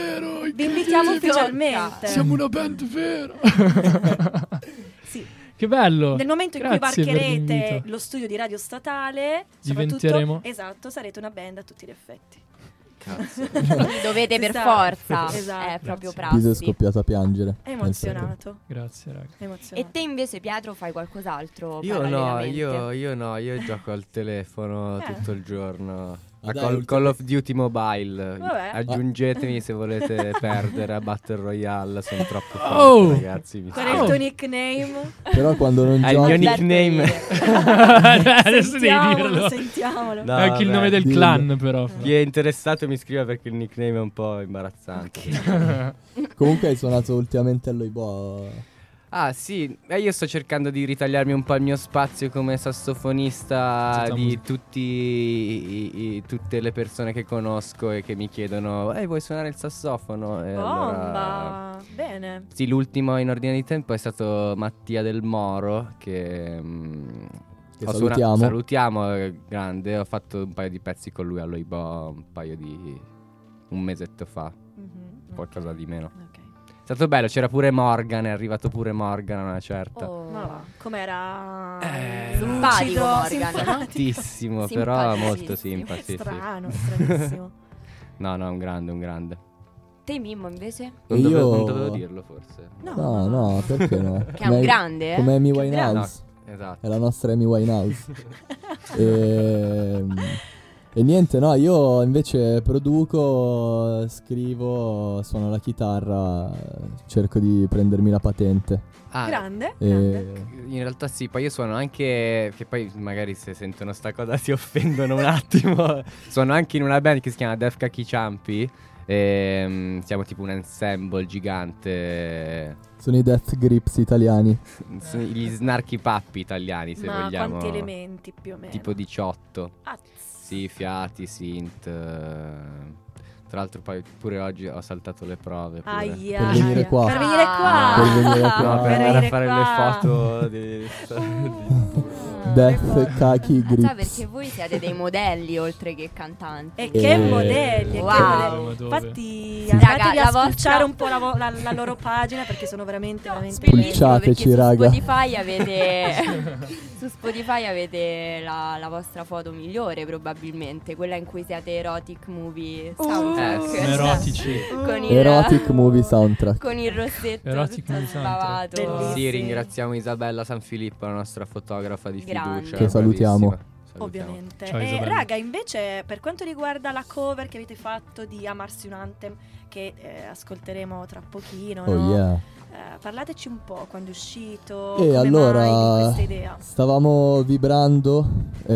vi 0.53 0.63
invitiamo 0.65 1.11
ufficialmente. 1.11 2.19
una 2.19 2.49
band 2.49 2.83
vera. 2.87 3.33
Sì. 5.07 5.25
che 5.55 5.67
bello. 5.69 6.17
Nel 6.17 6.27
momento 6.27 6.57
in 6.57 6.63
Grazie 6.63 7.03
cui 7.03 7.13
varcherete 7.13 7.81
lo 7.85 7.97
studio 7.97 8.27
di 8.27 8.35
Radio 8.35 8.57
Statale, 8.57 9.45
Diventeremo- 9.61 10.33
soprattutto, 10.33 10.47
esatto, 10.49 10.89
sarete 10.89 11.19
una 11.19 11.29
band 11.29 11.59
a 11.59 11.63
tutti 11.63 11.85
gli 11.85 11.89
effetti. 11.89 12.37
Cazzo 13.15 13.47
Quindi 13.49 14.01
dovete 14.03 14.39
per 14.39 14.51
forza. 14.53 15.33
Esatto. 15.35 15.69
È 15.69 15.79
proprio 15.79 16.11
Piso 16.11 16.21
è 16.21 16.41
prassi. 16.41 16.65
scoppiato 16.65 16.99
a 16.99 17.03
piangere. 17.03 17.55
È 17.63 17.69
emozionato. 17.71 18.57
Grazie, 18.67 19.13
raga. 19.13 19.27
È 19.37 19.43
emozionato. 19.43 19.87
E 19.87 19.91
te 19.91 19.99
invece 19.99 20.39
Pietro 20.39 20.73
fai 20.73 20.91
qualcos'altro? 20.91 21.79
io 21.83 22.07
no 22.07 22.39
io, 22.43 22.91
io 22.91 23.15
no 23.15 23.37
io 23.37 23.57
gioco 23.63 23.91
al 23.91 24.05
telefono 24.09 24.99
Eh. 24.99 25.13
tutto 25.13 25.31
il 25.31 25.43
giorno 25.43 26.17
a 26.41 26.51
dai, 26.51 26.61
Call, 26.63 26.85
Call 26.85 27.05
of 27.07 27.19
Duty 27.21 27.53
Mobile 27.53 28.37
Vabbè. 28.37 28.69
aggiungetemi 28.73 29.59
se 29.59 29.73
volete 29.73 30.33
perdere 30.39 30.93
a 30.93 30.99
Battle 31.01 31.35
Royale 31.37 32.01
sono 32.01 32.23
troppo 32.23 32.57
forte 32.57 32.73
Oh! 32.75 33.09
ragazzi 33.11 33.59
mi 33.59 33.71
Qual 33.71 33.85
è 33.85 33.93
il 33.93 33.99
Oh. 34.01 34.05
tuo 34.05 34.15
nickname? 34.15 35.11
Però 35.31 35.55
quando 35.55 35.83
non 35.83 36.03
Ah, 36.03 36.11
il 36.11 36.19
mio 36.19 36.37
giochi... 36.37 36.63
nickname 36.63 37.03
Adesso 38.43 38.77
devi 38.77 39.15
dirlo. 39.15 39.49
sentiamolo. 39.49 40.23
No, 40.23 40.37
È 40.37 40.41
anche 40.49 40.63
il 40.63 40.69
nome 40.69 40.89
del 40.89 41.03
Dillo. 41.03 41.15
clan, 41.15 41.57
però. 41.59 41.87
chi 42.01 42.13
è 42.13 42.19
interessato 42.19 42.87
mi 42.87 42.97
scriva 42.97 43.25
perché 43.25 43.47
il 43.49 43.55
nickname 43.55 43.97
è 43.97 43.99
un 43.99 44.11
po' 44.11 44.39
imbarazzante 44.41 45.21
Comunque 46.35 46.67
hai 46.69 46.75
suonato 46.75 47.15
ultimamente 47.15 47.69
all'Oibo. 47.69 48.75
Ah 49.09 49.31
sì, 49.31 49.77
eh, 49.87 49.99
io 50.01 50.11
sto 50.11 50.27
cercando 50.27 50.69
di 50.69 50.83
ritagliarmi 50.83 51.31
un 51.31 51.41
po' 51.43 51.55
il 51.55 51.61
mio 51.61 51.77
spazio 51.77 52.29
come 52.29 52.57
sassofonista 52.57 54.01
Tutta 54.03 54.13
di 54.13 54.21
musica. 54.23 54.41
tutti 54.43 54.79
i- 54.81 56.15
i- 56.17 56.23
tutte 56.27 56.59
le 56.59 56.73
persone 56.73 57.13
che 57.13 57.23
conosco 57.23 57.91
e 57.91 58.01
che 58.01 58.15
mi 58.15 58.27
chiedono 58.27 58.91
"Eh, 58.93 59.05
vuoi 59.05 59.21
suonare 59.21 59.47
il 59.47 59.55
sassofono?" 59.55 60.43
E 60.43 60.53
allora- 60.53 60.91
Bomba. 60.91 61.83
Bene. 61.95 62.45
Sì, 62.53 62.67
l'ultimo 62.67 63.17
in 63.17 63.29
ordine 63.29 63.53
di 63.53 63.63
tempo 63.63 63.93
è 63.93 63.97
stato 63.97 64.53
Mattia 64.57 65.01
del 65.01 65.23
Moro 65.23 65.93
che... 65.97 66.59
mm, 66.61 67.07
Che 67.77 67.85
ho 67.85 67.91
suona- 67.93 68.15
salutiamo. 68.15 68.35
salutiamo, 68.35 69.11
è 69.13 69.33
grande, 69.47 69.97
ho 69.99 70.05
fatto 70.05 70.39
un 70.43 70.53
paio 70.53 70.69
di 70.69 70.79
pezzi 70.81 71.11
con 71.13 71.25
lui 71.27 71.39
all'Oibo 71.39 72.13
un 72.13 72.23
paio 72.33 72.57
di... 72.57 72.99
un 73.69 73.81
mesetto 73.81 74.25
fa, 74.25 74.51
Mhm, 74.75 75.33
qualcosa 75.35 75.71
di 75.73 75.85
meno. 75.85 76.11
È 76.89 76.93
stato 76.93 77.09
bello, 77.09 77.27
c'era 77.27 77.49
pure 77.49 77.69
Morgan, 77.69 78.27
è 78.27 78.29
arrivato 78.29 78.69
pure 78.69 78.93
Morgan 78.93 79.43
una 79.43 79.59
certa. 79.59 80.09
Oh. 80.09 80.29
Ma 80.29 80.45
va, 80.45 80.61
com'era? 80.77 81.79
Eh, 81.81 82.37
simpatico 82.37 82.99
Morgan, 83.03 83.25
simpatico. 83.25 83.63
Tantissimo, 83.65 84.67
però 84.67 85.15
molto 85.17 85.57
simpatico. 85.57 86.23
Strano, 86.23 86.69
stranissimo. 86.71 87.51
No, 88.19 88.37
no, 88.37 88.49
un 88.49 88.57
grande, 88.57 88.91
un 88.93 88.99
grande. 88.99 89.37
Te 90.05 90.17
Mimmo 90.17 90.47
invece? 90.47 90.93
Non, 91.07 91.21
dovevo, 91.21 91.49
io- 91.49 91.55
non 91.57 91.65
dovevo 91.65 91.89
dirlo 91.89 92.23
forse. 92.23 92.69
No, 92.81 92.93
No, 92.95 93.27
no, 93.27 93.63
perché 93.67 93.99
no? 93.99 94.23
Che 94.33 94.43
è 94.43 94.47
un 94.47 94.61
grande, 94.61 95.11
eh? 95.11 95.15
Come 95.17 95.35
Amy 95.35 95.51
Winehouse. 95.51 96.23
Esatto. 96.45 96.85
È 96.85 96.89
la 96.89 96.97
nostra 96.97 97.33
Amy 97.33 97.43
Winehouse. 97.43 98.13
e, 98.95 100.05
e 100.97 101.03
niente, 101.03 101.37
no, 101.39 101.53
io 101.53 102.01
invece 102.01 102.61
produco, 102.63 104.03
scrivo, 104.09 105.21
suono 105.21 105.51
la 105.51 105.59
chitarra, 105.59 106.51
cerco 107.05 107.37
di 107.37 107.67
prendermi 107.69 108.09
la 108.09 108.17
patente. 108.17 108.81
Ah, 109.09 109.27
Grande, 109.27 109.75
E- 109.77 109.87
grande. 109.87 110.45
in 110.65 110.79
realtà 110.79 111.07
sì, 111.07 111.29
poi 111.29 111.43
io 111.43 111.49
suono 111.51 111.75
anche, 111.75 112.51
che 112.55 112.65
poi 112.67 112.91
magari 112.95 113.35
se 113.35 113.53
sentono 113.53 113.93
sta 113.93 114.11
cosa 114.11 114.37
si 114.37 114.51
offendono 114.51 115.15
un 115.15 115.23
attimo, 115.25 116.01
suono 116.27 116.53
anche 116.53 116.77
in 116.77 116.83
una 116.83 116.99
band 116.99 117.19
che 117.19 117.29
si 117.29 117.37
chiama 117.37 117.55
Def 117.55 117.77
Kaki 117.77 118.03
Ciampi 118.05 118.69
Ehm, 119.09 120.01
siamo 120.01 120.23
tipo 120.23 120.41
un 120.41 120.49
ensemble 120.49 121.25
gigante. 121.25 122.75
Sono 123.07 123.19
i 123.19 123.23
Death 123.23 123.55
Grips 123.57 123.95
italiani. 123.99 124.57
Sono 124.99 125.23
Gli 125.23 125.47
snarchi 125.47 125.97
pappi 125.97 126.39
italiani, 126.41 126.93
se 126.93 127.05
Ma 127.05 127.21
vogliamo. 127.21 127.57
quanti 127.57 127.67
elementi 127.69 128.33
più 128.33 128.55
o 128.55 128.57
meno? 128.57 128.69
Tipo 128.69 128.91
18. 128.91 129.71
Ah, 129.83 129.97
Sì, 130.17 130.67
fiati, 130.67 131.25
synth. 131.25 131.87
eh. 131.87 132.95
Tra 133.49 133.59
l'altro 133.59 133.79
poi 133.81 134.03
pure 134.19 134.39
oggi 134.39 134.67
ho 134.67 134.81
saltato 134.81 135.25
le 135.25 135.37
prove. 135.37 135.81
Pure. 135.81 135.95
Aia, 135.95 136.37
Per 136.39 136.47
venire 136.53 136.79
aia. 136.79 136.85
qua. 136.87 137.05
Per 137.05 137.17
venire 137.17 137.43
qua. 137.43 137.93
Per 137.95 138.05
venire 138.23 138.39
qua. 138.57 138.61
No, 138.75 138.81
per 138.81 138.91
andare 138.91 139.17
a 139.25 139.29
fare 139.29 139.45
qua. 139.45 139.57
le 139.57 139.63
foto 140.01 140.47
di... 140.51 140.89
Ah, 141.13 142.25
Death 142.57 143.17
Kaki 143.17 143.59
Sa 143.67 143.73
Grips. 143.75 143.93
perché 143.93 144.25
voi 144.25 144.45
siete 144.47 144.79
dei 144.79 144.93
modelli 144.93 145.57
oltre 145.59 145.93
che 145.93 146.09
cantanti. 146.13 146.81
E 146.81 146.91
che 146.91 147.11
Eh. 147.11 147.17
modelli, 147.17 147.97
e 147.97 147.99
Wow. 148.01 148.15
che 148.15 148.21
modelli. 148.21 148.75
Dove? 148.77 148.95
Infatti 148.95 149.65
Sì. 149.65 149.71
andatevi 149.71 149.97
Raga, 149.97 150.21
a 150.21 150.23
vostra- 150.23 150.41
spulciare 150.41 150.83
un 150.83 150.95
po' 150.95 151.07
la, 151.07 151.17
vo- 151.19 151.35
la- 151.35 151.51
la 151.61 151.71
loro 151.73 151.95
pagina 151.95 152.43
perché 152.43 152.65
sono 152.65 152.85
veramente, 152.85 153.27
veramente 153.29 153.59
Bellissimo 153.59 153.81
Spulciateci, 153.93 154.25
perché 154.43 154.49
su 154.49 154.55
raga. 154.55 154.89
Spotify 154.91 155.35
avete 155.35 156.13
su 156.97 157.07
Spotify 157.09 157.65
avete 157.65 158.41
la, 158.43 158.77
la 158.79 158.89
vostra 158.89 159.23
foto 159.23 159.51
migliore 159.51 160.05
probabilmente, 160.05 160.95
quella 160.95 161.15
in 161.15 161.25
cui 161.25 161.43
siate 161.43 161.75
erotic 161.75 162.27
movie 162.27 162.95
soundtrack. 162.97 163.36
Eh, 163.37 163.67
sì. 163.67 163.77
Erotici. 163.77 164.59
con 164.85 165.03
il 165.03 165.15
Erotic 165.15 165.69
Movie 165.69 166.03
Soundtrack. 166.03 166.59
con 166.59 166.77
il 166.77 166.91
rossetto 166.91 167.47
Erotic 167.49 167.87
movie 167.89 168.05
soundtrack. 168.07 168.69
Bellissimo. 168.73 169.13
Sì, 169.13 169.29
ringraziamo 169.29 169.93
Isabella 169.93 170.43
Sanfilippo, 170.43 171.05
la 171.05 171.13
nostra 171.13 171.45
fotografa 171.45 172.09
di 172.09 172.23
Grande. 172.23 172.59
fiducia. 172.59 172.77
Che 172.77 172.89
salutiamo. 172.89 173.47
bravissima. 173.49 173.75
Ovviamente. 173.99 174.65
Ciao, 174.67 174.79
e 174.79 174.85
Isabella. 174.85 175.13
raga, 175.15 175.35
invece, 175.35 176.03
per 176.05 176.19
quanto 176.19 176.43
riguarda 176.43 176.91
la 176.91 177.03
cover 177.07 177.47
che 177.47 177.57
avete 177.57 177.73
fatto 177.75 178.25
di 178.25 178.45
Amarsi 178.45 178.85
un 178.87 178.93
Anthem, 178.93 179.35
che 179.67 179.93
eh, 179.97 180.23
ascolteremo 180.25 181.05
tra 181.07 181.21
pochino, 181.27 181.83
Oh 181.85 181.93
no? 181.95 182.13
yeah. 182.15 182.39
Eh, 182.69 182.97
parlateci 183.01 183.47
un 183.47 183.57
po' 183.65 183.87
quando 183.89 184.09
è 184.09 184.11
uscito. 184.11 184.97
E 184.97 185.05
come 185.05 185.17
allora 185.17 185.59
mai 185.59 185.97
di 185.97 186.03
questa 186.15 186.21
idea. 186.33 186.55
stavamo 186.59 187.41
vibrando. 187.43 188.27
eh, 188.67 188.73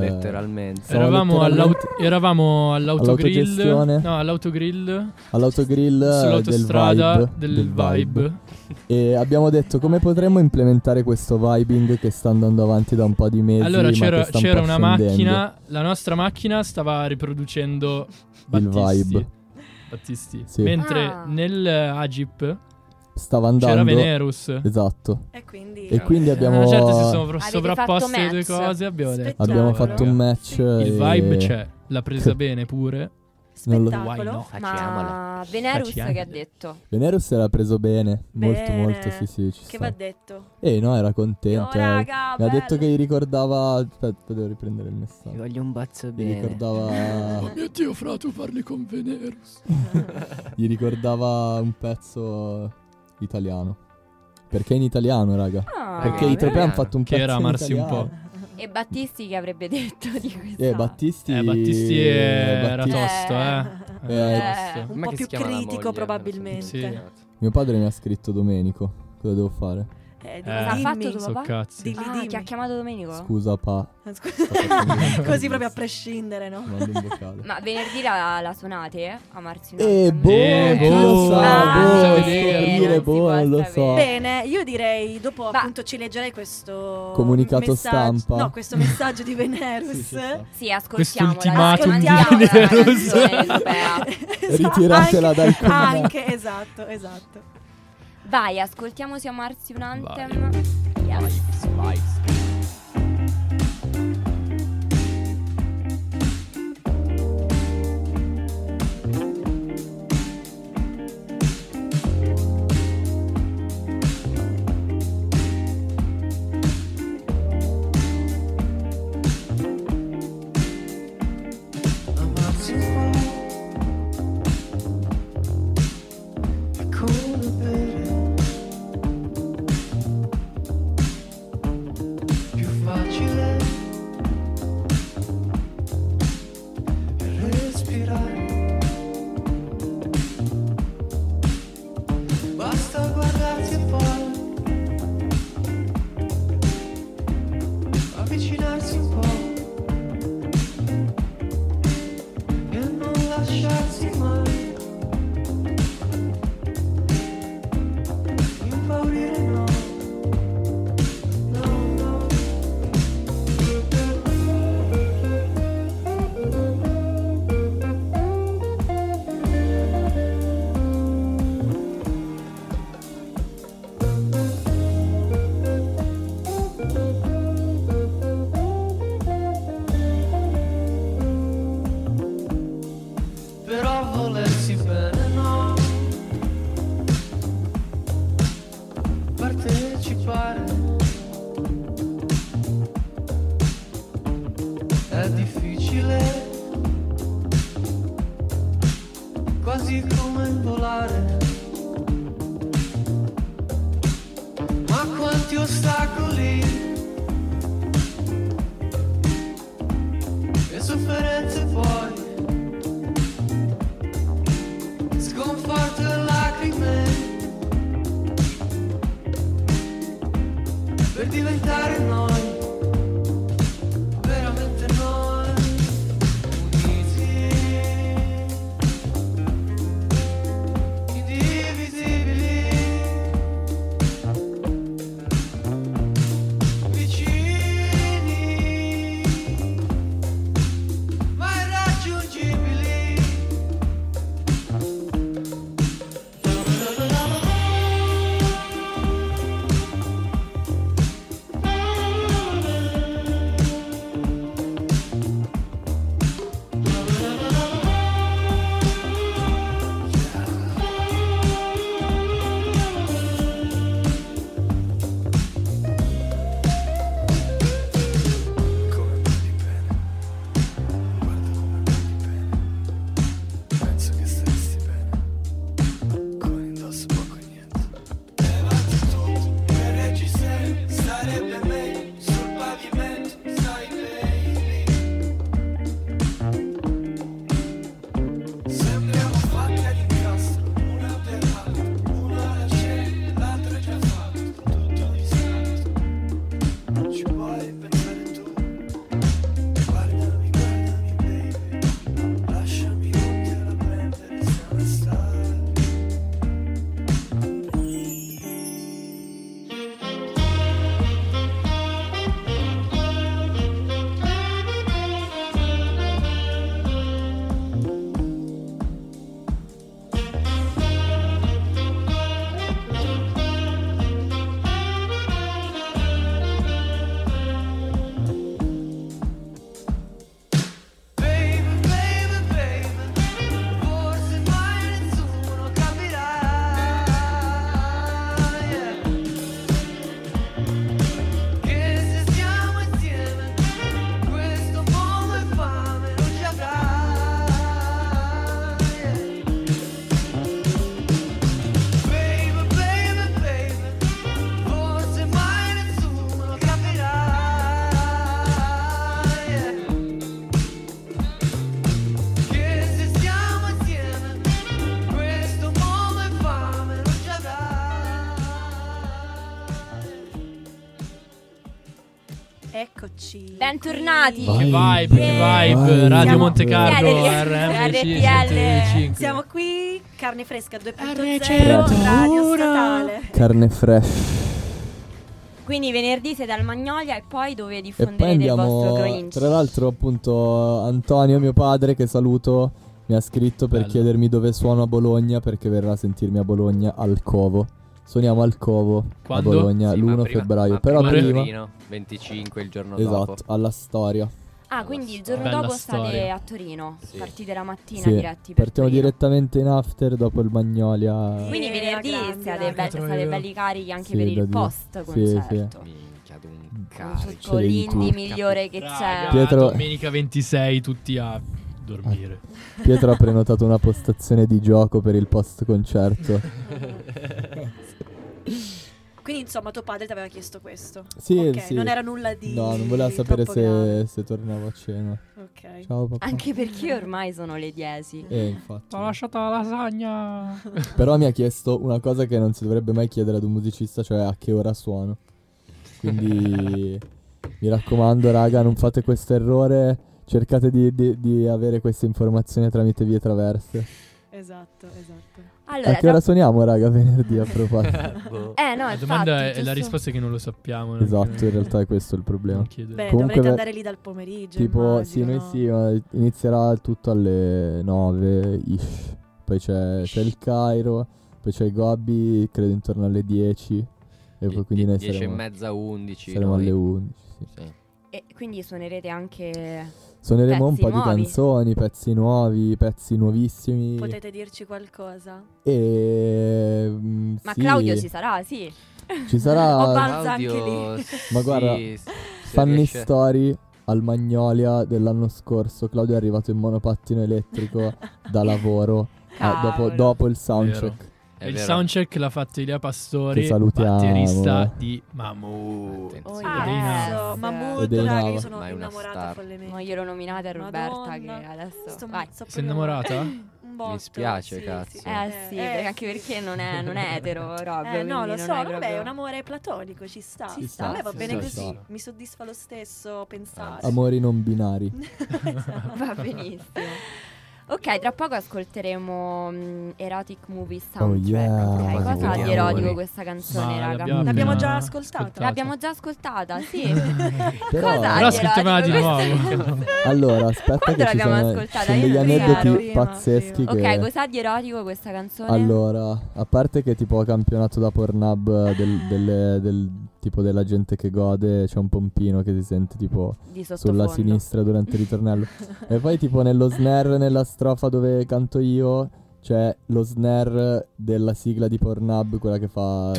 Letteralmente. 0.00 0.92
Eravamo, 0.94 1.40
letteralmente- 1.40 1.78
all'aut- 1.88 2.00
eravamo 2.02 2.74
all'autogrill. 2.74 3.36
All'autogestione. 3.36 3.98
No, 4.02 4.18
all'autogrill. 4.18 5.12
all'autogrill 5.30 5.98
del 5.98 6.12
Sull'autostrada 6.20 7.16
vibe, 7.16 7.30
del, 7.38 7.68
vibe. 7.72 8.32
E 8.86 9.14
abbiamo 9.14 9.48
detto 9.50 9.78
come 9.78 9.98
potremmo 9.98 10.38
implementare 10.38 11.02
questo 11.02 11.38
vibing 11.38 11.98
che 11.98 12.10
sta 12.10 12.28
andando 12.28 12.62
avanti 12.62 12.94
da 12.94 13.04
un 13.04 13.14
po' 13.14 13.28
di 13.30 13.40
mesi. 13.42 13.64
Allora 13.64 13.84
ma 13.88 13.90
c'era, 13.92 14.16
un 14.18 14.24
c'era 14.30 14.58
po' 14.60 14.64
una 14.66 14.74
scendendo. 14.76 15.04
macchina. 15.04 15.54
La 15.68 15.82
nostra 15.82 16.14
macchina 16.14 16.62
stava 16.62 17.06
riproducendo 17.06 18.06
Il 18.08 18.68
Battisti. 18.68 19.04
vibe. 19.08 19.26
Battisti. 19.90 20.42
Sì. 20.46 20.62
Mentre 20.62 21.04
Ah. 21.06 21.24
nel 21.26 21.66
Agip 21.66 22.56
Stava 23.14 23.48
andando. 23.48 23.66
c'era 23.66 23.84
Venerus. 23.84 24.48
Esatto. 24.62 25.26
E 25.30 25.44
quindi. 25.44 25.88
E 25.88 26.00
quindi 26.00 26.30
abbiamo, 26.30 26.62
Ah, 26.62 26.66
certo, 26.66 26.86
si 26.92 27.10
sono 27.10 27.38
sovrapposte 27.40 28.18
le 28.22 28.28
due 28.30 28.44
cose. 28.44 28.84
Abbiamo 28.84 29.14
detto. 29.16 29.42
abbiamo 29.42 29.74
fatto 29.74 30.02
un 30.02 30.10
match. 30.16 30.54
Sì. 30.54 30.62
Il 30.62 31.00
e- 31.02 31.20
vibe 31.20 31.36
c'è. 31.36 31.66
L'ha 31.88 32.02
presa 32.02 32.34
bene 32.34 32.64
pure. 32.64 33.10
non 33.64 33.82
lo- 33.84 33.90
Spettacolo. 33.90 34.30
No? 34.32 34.42
Facciamola. 34.48 35.02
Ma 35.10 35.44
Venerus 35.48 35.90
Facciamo. 35.92 36.12
che 36.12 36.20
ha 36.20 36.24
detto? 36.24 36.76
Venerus 36.88 37.30
era 37.32 37.48
preso 37.50 37.78
bene. 37.78 38.24
Molto, 38.32 38.60
Bene. 38.60 38.82
molto. 38.82 39.10
Sì, 39.10 39.26
sì. 39.26 39.52
Ci 39.52 39.60
Che 39.68 39.78
va 39.78 39.90
detto? 39.90 40.44
Eh, 40.58 40.80
no, 40.80 40.96
era 40.96 41.12
contento. 41.12 41.68
Oh, 41.68 41.70
eh. 41.74 41.78
raga, 41.78 42.34
Mi 42.38 42.44
ha 42.46 42.48
detto 42.48 42.76
che 42.78 42.86
gli 42.88 42.96
ricordava. 42.96 43.74
Aspetta, 43.74 44.32
devo 44.32 44.46
riprendere 44.48 44.88
il 44.88 44.94
Ti 44.94 45.00
messaggio. 45.00 45.36
voglio 45.36 45.60
un 45.62 45.70
bazzo 45.70 46.06
Gli 46.08 46.10
bene. 46.12 46.40
ricordava. 46.40 46.86
Oh 47.42 47.52
mio 47.54 47.68
dio, 47.68 47.92
fra 47.92 48.16
tu 48.16 48.32
parli 48.32 48.62
con 48.62 48.86
Venerus. 48.88 49.62
gli 50.56 50.66
ricordava 50.66 51.60
un 51.60 51.72
pezzo 51.78 52.72
italiano. 53.24 53.76
Perché 54.48 54.74
in 54.74 54.82
italiano, 54.82 55.34
raga? 55.34 55.64
Ah, 55.74 56.00
Perché 56.02 56.26
i 56.26 56.36
Tropea 56.36 56.64
hanno 56.64 56.72
fatto 56.72 56.96
un 56.98 57.04
Che 57.04 57.10
pezzo 57.16 57.22
era 57.24 57.34
amarsi 57.36 57.72
un 57.72 57.86
po'. 57.86 58.08
E 58.54 58.68
Battisti 58.68 59.26
che 59.28 59.36
avrebbe 59.36 59.66
detto 59.68 60.08
di 60.20 60.30
questa? 60.30 60.62
Eh, 60.64 60.74
Battisti. 60.74 61.32
Eh, 61.32 61.42
Battisti 61.42 61.98
era 62.00 62.84
Battisti- 62.84 62.98
tosto, 63.00 63.32
eh. 63.32 63.66
Eh, 64.06 64.14
Era 64.14 64.72
eh, 64.72 64.72
tosto. 64.74 64.92
Un 64.92 65.00
po' 65.00 65.10
che 65.10 65.16
più 65.16 65.26
critico, 65.26 65.74
moglie? 65.76 65.92
probabilmente. 65.92 66.62
Sì. 66.66 66.98
Mio 67.38 67.50
padre 67.50 67.78
mi 67.78 67.84
ha 67.86 67.90
scritto 67.90 68.30
Domenico. 68.30 68.92
Cosa 69.20 69.34
devo 69.34 69.48
fare? 69.48 69.86
Eh, 70.32 70.38
Eh. 70.38 70.42
Cosa 70.42 70.68
ha 70.70 70.76
fatto 70.76 71.10
tuo 71.10 71.18
So 71.20 71.32
papà? 71.32 71.46
cazzi. 71.46 71.82
Dilli, 71.82 71.96
Ah, 72.06 72.10
dimmi. 72.12 72.26
che 72.26 72.36
ha 72.36 72.40
chiamato 72.42 72.74
Domenico? 72.76 73.12
Scusa, 73.14 73.56
pa. 73.56 73.86
Scusa. 74.12 74.46
Così 75.24 75.46
proprio 75.48 75.68
a 75.68 75.72
prescindere, 75.72 76.48
no? 76.48 76.64
Ma 77.42 77.58
venerdì 77.62 78.02
la, 78.02 78.40
la 78.40 78.52
suonate 78.54 79.18
a 79.32 79.40
Marzi 79.40 79.76
Eh, 79.76 80.10
boh, 80.12 80.30
Eh, 80.30 80.76
chi 80.80 80.88
lo 80.88 81.28
boh, 81.28 81.36
ah, 81.38 82.14
boh, 82.16 82.22
sì, 82.24 83.00
boh, 83.02 83.30
non 83.34 83.48
lo 83.50 83.64
so. 83.70 83.94
Bene, 83.94 84.42
io 84.46 84.64
direi 84.64 85.20
dopo 85.20 85.50
Ma- 85.52 85.58
appunto 85.60 85.82
ci 85.82 85.96
leggerei 85.98 86.32
questo 86.32 87.12
Comunicato 87.14 87.70
messaggio- 87.72 88.18
stampa. 88.18 88.36
No, 88.36 88.50
questo 88.50 88.76
messaggio 88.76 89.22
di 89.22 89.34
Venerus. 89.34 89.90
Sì, 89.92 90.02
sta. 90.02 90.44
Sì, 90.50 90.72
ascoltiamola. 90.72 91.36
Quest'ultimatum 91.36 92.00
dai, 92.02 92.36
di 92.36 92.48
Venerus. 92.50 93.12
Ritiratela 94.56 95.32
dal 95.32 95.56
commento. 95.56 95.74
Anche, 96.02 96.26
esatto, 96.26 96.86
esatto. 96.86 97.60
Vai, 98.32 98.58
ascoltiamo 98.60 99.18
Siamo 99.18 99.42
Arsi 99.42 99.74
un 99.74 99.82
Anthem. 99.82 100.50
Yes. 101.06 101.42
Vibes, 101.42 101.66
vibes. 101.66 102.41
Partecipare 190.12 190.64
è 190.64 190.81
Bentornati. 373.86 374.44
Vai. 374.44 374.58
Che 374.58 374.64
vibe, 375.16 375.20
che 375.26 375.38
Vai. 375.38 375.74
vibe. 375.74 376.08
Radio 376.08 376.22
Siamo- 376.22 376.38
Monte 376.44 376.64
Carlo, 376.66 377.26
RTL. 377.26 378.20
105. 378.22 379.14
Siamo 379.16 379.42
qui, 379.50 380.00
carne 380.14 380.44
fresca 380.44 380.76
2.0, 380.78 381.20
Ricettura. 381.20 381.84
radio 382.04 382.54
statale. 382.54 383.20
Carne 383.32 383.68
fresh. 383.68 384.08
Quindi 385.64 385.90
venerdì 385.90 386.32
siete 386.36 386.52
al 386.52 386.62
Magnolia 386.62 387.16
e 387.16 387.24
poi 387.26 387.56
dove 387.56 387.80
diffonderete 387.80 388.36
poi 388.36 388.46
il 388.46 388.50
vostro 388.54 388.88
andiamo. 388.94 388.94
Grinch. 389.16 389.32
Tra 389.32 389.48
l'altro, 389.48 389.88
appunto, 389.88 390.80
Antonio, 390.82 391.40
mio 391.40 391.52
padre, 391.52 391.96
che 391.96 392.06
saluto, 392.06 392.70
mi 393.06 393.16
ha 393.16 393.20
scritto 393.20 393.66
per 393.66 393.80
Bello. 393.80 393.90
chiedermi 393.92 394.28
dove 394.28 394.52
suono 394.52 394.82
a 394.82 394.86
Bologna 394.86 395.40
perché 395.40 395.68
verrà 395.68 395.90
a 395.92 395.96
sentirmi 395.96 396.38
a 396.38 396.44
Bologna 396.44 396.94
al 396.96 397.20
Covo. 397.24 397.66
Suoniamo 398.04 398.42
al 398.42 398.58
Covo 398.58 399.04
Quando? 399.24 399.50
a 399.50 399.54
Bologna 399.54 399.92
Sì, 399.92 400.00
ma 400.02 400.12
l'1 400.14 400.22
prima- 400.22 400.40
febbraio. 400.40 400.80
Però 400.80 401.00
prima 401.00 401.10
prima. 401.12 401.38
Torino, 401.38 401.68
25 401.88 402.62
il 402.62 402.68
giorno 402.70 402.96
dopo. 402.96 403.32
Esatto, 403.32 403.52
alla 403.52 403.70
storia. 403.70 404.28
Ah, 404.68 404.84
quindi 404.84 405.14
il 405.16 405.22
giorno 405.22 405.44
Bella 405.44 405.60
dopo 405.60 405.72
state 405.74 406.06
storia. 406.08 406.34
a 406.34 406.38
Torino. 406.40 406.96
Sì. 407.04 407.16
Partite 407.18 407.52
la 407.54 407.62
mattina 407.62 408.02
Sì, 408.02 408.08
diretti 408.10 408.54
per 408.54 408.64
partiamo 408.64 408.88
Torino. 408.88 409.06
direttamente 409.06 409.58
in 409.58 409.66
after 409.66 410.16
dopo 410.16 410.40
il 410.40 410.48
Magnolia. 410.50 411.44
Quindi 411.48 411.66
Yeah, 411.68 411.72
venerdì 411.80 412.10
raga. 412.10 412.34
be- 412.34 412.90
state 413.00 413.26
belli 413.26 413.52
carichi 413.52 413.92
anche 413.92 414.04
Sì, 414.08 414.16
per 414.16 414.26
il 414.26 414.48
post 414.48 415.04
Sì, 415.12 415.26
sì. 415.26 415.32
concerto. 415.34 415.80
Minchia, 415.82 416.38
carico. 416.88 417.56
di 417.58 417.66
l'indie 417.66 418.12
migliore 418.12 418.68
che 418.68 418.80
c'è. 418.80 419.28
Pietro- 419.30 419.70
Domenica 419.70 420.08
26 420.10 420.80
tutti 420.80 421.18
a 421.18 421.38
dormire. 421.84 422.40
Pietro 422.80 423.10
ha 423.12 423.16
prenotato 423.16 423.64
una 423.66 423.78
postazione 423.78 424.46
di 424.46 424.58
gioco 424.60 425.00
per 425.02 425.14
il 425.14 425.26
post 425.28 425.66
concerto. 425.66 426.40
Quindi 429.22 429.42
insomma 429.42 429.70
tuo 429.70 429.82
padre 429.82 430.06
ti 430.06 430.12
aveva 430.12 430.26
chiesto 430.26 430.60
questo. 430.60 431.04
Sì, 431.16 431.38
Ok, 431.38 431.60
sì. 431.62 431.74
non 431.74 431.86
era 431.86 432.00
nulla 432.00 432.34
di 432.34 432.54
No, 432.54 432.76
non 432.76 432.88
voleva 432.88 433.08
sapere 433.10 433.44
se, 433.46 434.04
se 434.08 434.24
tornavo 434.24 434.66
a 434.66 434.72
cena. 434.72 435.16
Ok. 435.36 435.86
Ciao 435.86 436.06
papà. 436.06 436.26
Anche 436.26 436.52
perché 436.52 436.92
ormai 436.94 437.32
sono 437.32 437.56
le 437.56 437.72
10. 437.72 438.26
Eh, 438.28 438.48
infatti. 438.48 438.96
Ho 438.96 439.00
lasciato 439.02 439.38
la 439.38 439.48
lasagna. 439.48 440.60
Però 440.96 441.16
mi 441.16 441.26
ha 441.26 441.30
chiesto 441.30 441.80
una 441.82 442.00
cosa 442.00 442.24
che 442.26 442.38
non 442.38 442.52
si 442.52 442.64
dovrebbe 442.64 442.92
mai 442.92 443.06
chiedere 443.08 443.36
ad 443.36 443.44
un 443.44 443.52
musicista, 443.52 444.02
cioè 444.02 444.18
a 444.18 444.34
che 444.36 444.50
ora 444.52 444.74
suono. 444.74 445.16
Quindi 446.00 446.98
mi 447.60 447.68
raccomando, 447.68 448.30
raga, 448.32 448.62
non 448.62 448.74
fate 448.74 449.02
questo 449.02 449.34
errore. 449.34 449.98
Cercate 450.24 450.70
di, 450.70 450.94
di- 450.94 451.20
di 451.20 451.46
avere 451.46 451.80
queste 451.80 452.06
informazioni 452.06 452.70
tramite 452.70 453.04
vie 453.04 453.20
traverse. 453.20 453.84
Esatto, 454.30 454.86
esatto. 454.86 455.51
Allora, 455.64 455.90
a 455.90 455.94
che 455.94 456.08
ora 456.08 456.20
suoniamo, 456.20 456.64
raga, 456.64 456.90
venerdì 456.90 457.38
a 457.38 457.44
proposito? 457.44 457.98
Boh. 458.28 458.56
Eh 458.56 458.74
no, 458.74 458.84
La 458.84 458.92
infatti, 458.92 458.98
domanda 459.06 459.40
è, 459.40 459.52
è 459.52 459.54
la 459.54 459.54
giusto- 459.54 459.72
risposta 459.72 460.10
è 460.10 460.12
che 460.12 460.20
non 460.20 460.30
lo 460.30 460.38
sappiamo. 460.38 460.98
esatto, 460.98 461.44
in 461.44 461.50
realtà 461.50 461.80
è 461.80 461.86
questo 461.86 462.14
il 462.16 462.22
problema. 462.22 462.62
Beh, 462.62 463.08
Comunque 463.08 463.10
dovrete 463.34 463.48
andare 463.48 463.72
lì 463.72 463.82
dal 463.82 463.98
pomeriggio. 463.98 464.58
Tipo, 464.58 465.02
sì, 465.04 465.20
immagino, 465.20 465.26
noi 465.26 465.34
no? 465.36 465.50
sì, 465.50 465.66
ma 465.66 466.18
inizierà 466.20 466.76
tutto 466.76 467.10
alle 467.10 467.80
9 467.82 468.60
ish. 468.66 469.16
Poi 469.44 469.58
c'è, 469.58 470.02
c'è 470.04 470.20
il 470.20 470.36
Cairo, 470.38 471.06
poi 471.40 471.52
c'è 471.52 471.64
i 471.64 471.72
Gobbi, 471.72 472.48
credo 472.52 472.70
intorno 472.72 473.06
alle 473.06 473.24
10. 473.24 473.86
E 474.38 474.48
poi 474.48 474.64
quindi 474.64 474.84
noi 474.84 474.96
10 474.98 475.10
e 475.10 475.14
saremo, 475.14 475.34
mezza, 475.36 475.72
11. 475.72 476.30
saremo 476.32 476.50
noi. 476.52 476.60
alle 476.60 476.70
11. 476.70 477.14
sì. 477.38 477.46
Sì. 477.56 477.72
E 478.10 478.24
quindi 478.34 478.62
suonerete 478.62 479.08
anche... 479.08 480.10
Suoneremo 480.24 480.66
un 480.66 480.74
Pezzi 480.76 480.82
po' 480.82 480.88
nuovi. 480.90 481.08
di 481.08 481.14
canzoni, 481.24 481.74
pezzi 481.74 482.12
nuovi, 482.14 482.76
pezzi 482.76 483.16
nuovissimi. 483.16 483.96
Potete 483.96 484.30
dirci 484.30 484.64
qualcosa? 484.64 485.42
E. 485.64 486.86
mm, 486.88 487.36
Ma 487.42 487.52
sì, 487.52 487.60
Claudio 487.60 487.96
ci 487.96 488.08
sarà, 488.08 488.40
sì. 488.44 488.72
ci 489.28 489.38
sarà. 489.40 489.76
balza 489.92 490.32
anche 490.34 490.46
Claudio, 490.46 490.94
lì. 490.94 491.04
Ma 491.32 491.42
guarda, 491.42 491.74
sì, 491.74 491.96
se 491.96 492.10
Funny 492.44 492.74
riesce- 492.76 493.00
story 493.00 493.56
al 493.86 494.00
Magnolia 494.02 494.84
dell'anno 494.84 495.26
scorso. 495.26 495.88
Claudio 495.88 496.14
è 496.14 496.18
arrivato 496.18 496.52
in 496.52 496.58
monopattino 496.58 497.20
elettrico 497.20 497.92
da 498.30 498.44
lavoro 498.44 499.08
eh, 499.32 499.38
dopo, 499.44 499.68
Cavolo. 499.70 499.94
dopo 499.96 500.26
il 500.28 500.36
soundcheck. 500.36 501.10
È 501.42 501.46
il 501.48 501.54
vero. 501.54 501.66
soundcheck 501.66 502.14
l'ha 502.16 502.30
fatto 502.30 502.60
Elia 502.60 502.78
Pastori, 502.78 503.48
batterista 503.48 504.70
di 504.76 505.02
Mamu. 505.10 506.06
Attenzione. 506.08 507.14
Oh, 507.14 507.82
Ed 507.82 507.92
è 507.92 508.02
raga, 508.04 508.28
io 508.28 508.40
sono 508.40 508.58
Ma 508.58 508.68
innamorata 508.68 509.32
follemente. 509.34 509.72
Ma 509.72 509.82
glielo 509.82 510.04
nominate 510.04 510.48
a 510.48 510.52
Roberta 510.52 510.96
Madonna. 511.06 511.38
che 511.40 511.44
adesso... 511.46 511.76
Sto- 511.88 512.06
Vai. 512.06 512.26
Sei 512.30 512.62
innamorata? 512.62 513.14
Un 513.20 513.76
botto, 513.76 513.98
spiace, 513.98 514.58
sì, 514.58 514.62
cazzo. 514.64 514.98
sì. 514.98 515.08
Eh 515.08 515.32
sì, 515.48 515.54
perché 515.56 515.86
anche 515.86 516.06
perché 516.12 516.40
non 516.40 516.58
è, 516.58 516.82
non 516.82 516.96
è 516.96 517.14
etero, 517.16 517.56
Rob. 517.56 517.86
Eh, 517.86 518.02
no, 518.02 518.26
lo 518.26 518.36
so, 518.36 518.44
è 518.44 518.46
vabbè, 518.48 518.68
proprio- 518.68 518.88
è 518.96 518.98
un 518.98 519.06
amore 519.06 519.42
platonico, 519.42 520.06
ci 520.06 520.20
sta. 520.20 520.48
Ci 520.48 520.66
sta, 520.66 520.88
A 520.88 520.92
me 520.92 521.02
va 521.02 521.10
ci 521.10 521.16
bene 521.16 521.34
così, 521.34 521.46
ci 521.48 521.50
sta. 521.54 521.74
mi 521.86 521.98
soddisfa 521.98 522.44
lo 522.44 522.52
stesso 522.52 523.24
pensare. 523.26 523.86
Amori 523.86 524.20
non 524.20 524.42
binari. 524.42 524.92
Va 525.96 526.14
benissimo. 526.14 526.60
Ok, 527.64 527.98
tra 528.00 528.12
poco 528.12 528.34
ascolteremo 528.34 529.50
mm, 529.50 529.90
Erotic 529.96 530.38
Movie 530.46 530.80
Soundtrack. 530.92 531.26
yeah. 531.28 531.68
ok? 531.68 532.02
Cosa 532.02 532.30
ha 532.30 532.36
di 532.36 532.50
erotico 532.50 532.92
questa 532.92 533.22
canzone, 533.22 533.80
Ma 533.80 533.94
raga? 533.96 534.22
l'abbiamo 534.22 534.56
già 534.56 534.76
ascoltata. 534.76 535.40
L'abbiamo 535.40 535.76
già 535.76 535.90
ascoltata, 535.90 536.60
sì. 536.60 536.82
Però, 537.70 537.94
Cosa 537.94 538.10
ha 538.10 538.14
Però 538.14 538.26
ascoltiamola 538.26 538.80
di 538.80 538.90
nuovo. 538.90 539.78
allora, 540.04 540.46
aspetta 540.48 540.78
Quando 540.78 541.04
che 541.04 541.10
ci 541.10 541.16
l'abbiamo 541.16 541.36
sono, 541.36 541.50
ascoltata? 541.52 541.84
sono 541.84 542.00
degli 542.00 542.16
aneddoti. 542.16 542.70
Prima, 542.70 543.04
pazzeschi 543.04 543.66
sì. 543.68 543.76
che... 543.76 543.88
Ok, 543.94 544.00
cos'ha 544.00 544.26
di 544.26 544.38
erotico 544.38 544.82
questa 544.82 545.10
canzone? 545.12 545.50
Allora, 545.50 546.20
a 546.34 546.44
parte 546.44 546.82
che 546.82 546.94
tipo 546.94 547.24
campionato 547.24 547.80
da 547.80 547.90
Pornhub 547.90 548.74
del, 548.74 549.06
delle- 549.08 549.60
del 549.60 549.90
tipo 550.22 550.40
della 550.40 550.62
gente 550.62 550.94
che 550.94 551.10
gode, 551.10 551.66
c'è 551.66 551.78
un 551.78 551.88
pompino 551.88 552.42
che 552.42 552.52
si 552.52 552.62
sente 552.62 552.96
tipo 552.96 553.34
sulla 553.74 554.06
sinistra 554.06 554.62
durante 554.62 554.92
il 554.92 554.98
ritornello. 554.98 555.44
e 555.88 555.98
poi 555.98 556.16
tipo 556.16 556.42
nello 556.42 556.70
snare, 556.70 557.18
nella 557.18 557.42
strofa 557.42 557.88
dove 557.88 558.24
canto 558.24 558.60
io, 558.60 559.10
c'è 559.40 559.76
lo 559.86 560.04
snare 560.04 560.90
della 560.94 561.34
sigla 561.34 561.66
di 561.66 561.76
Pornhub, 561.76 562.38
quella 562.38 562.58
che 562.58 562.68
fa... 562.68 563.10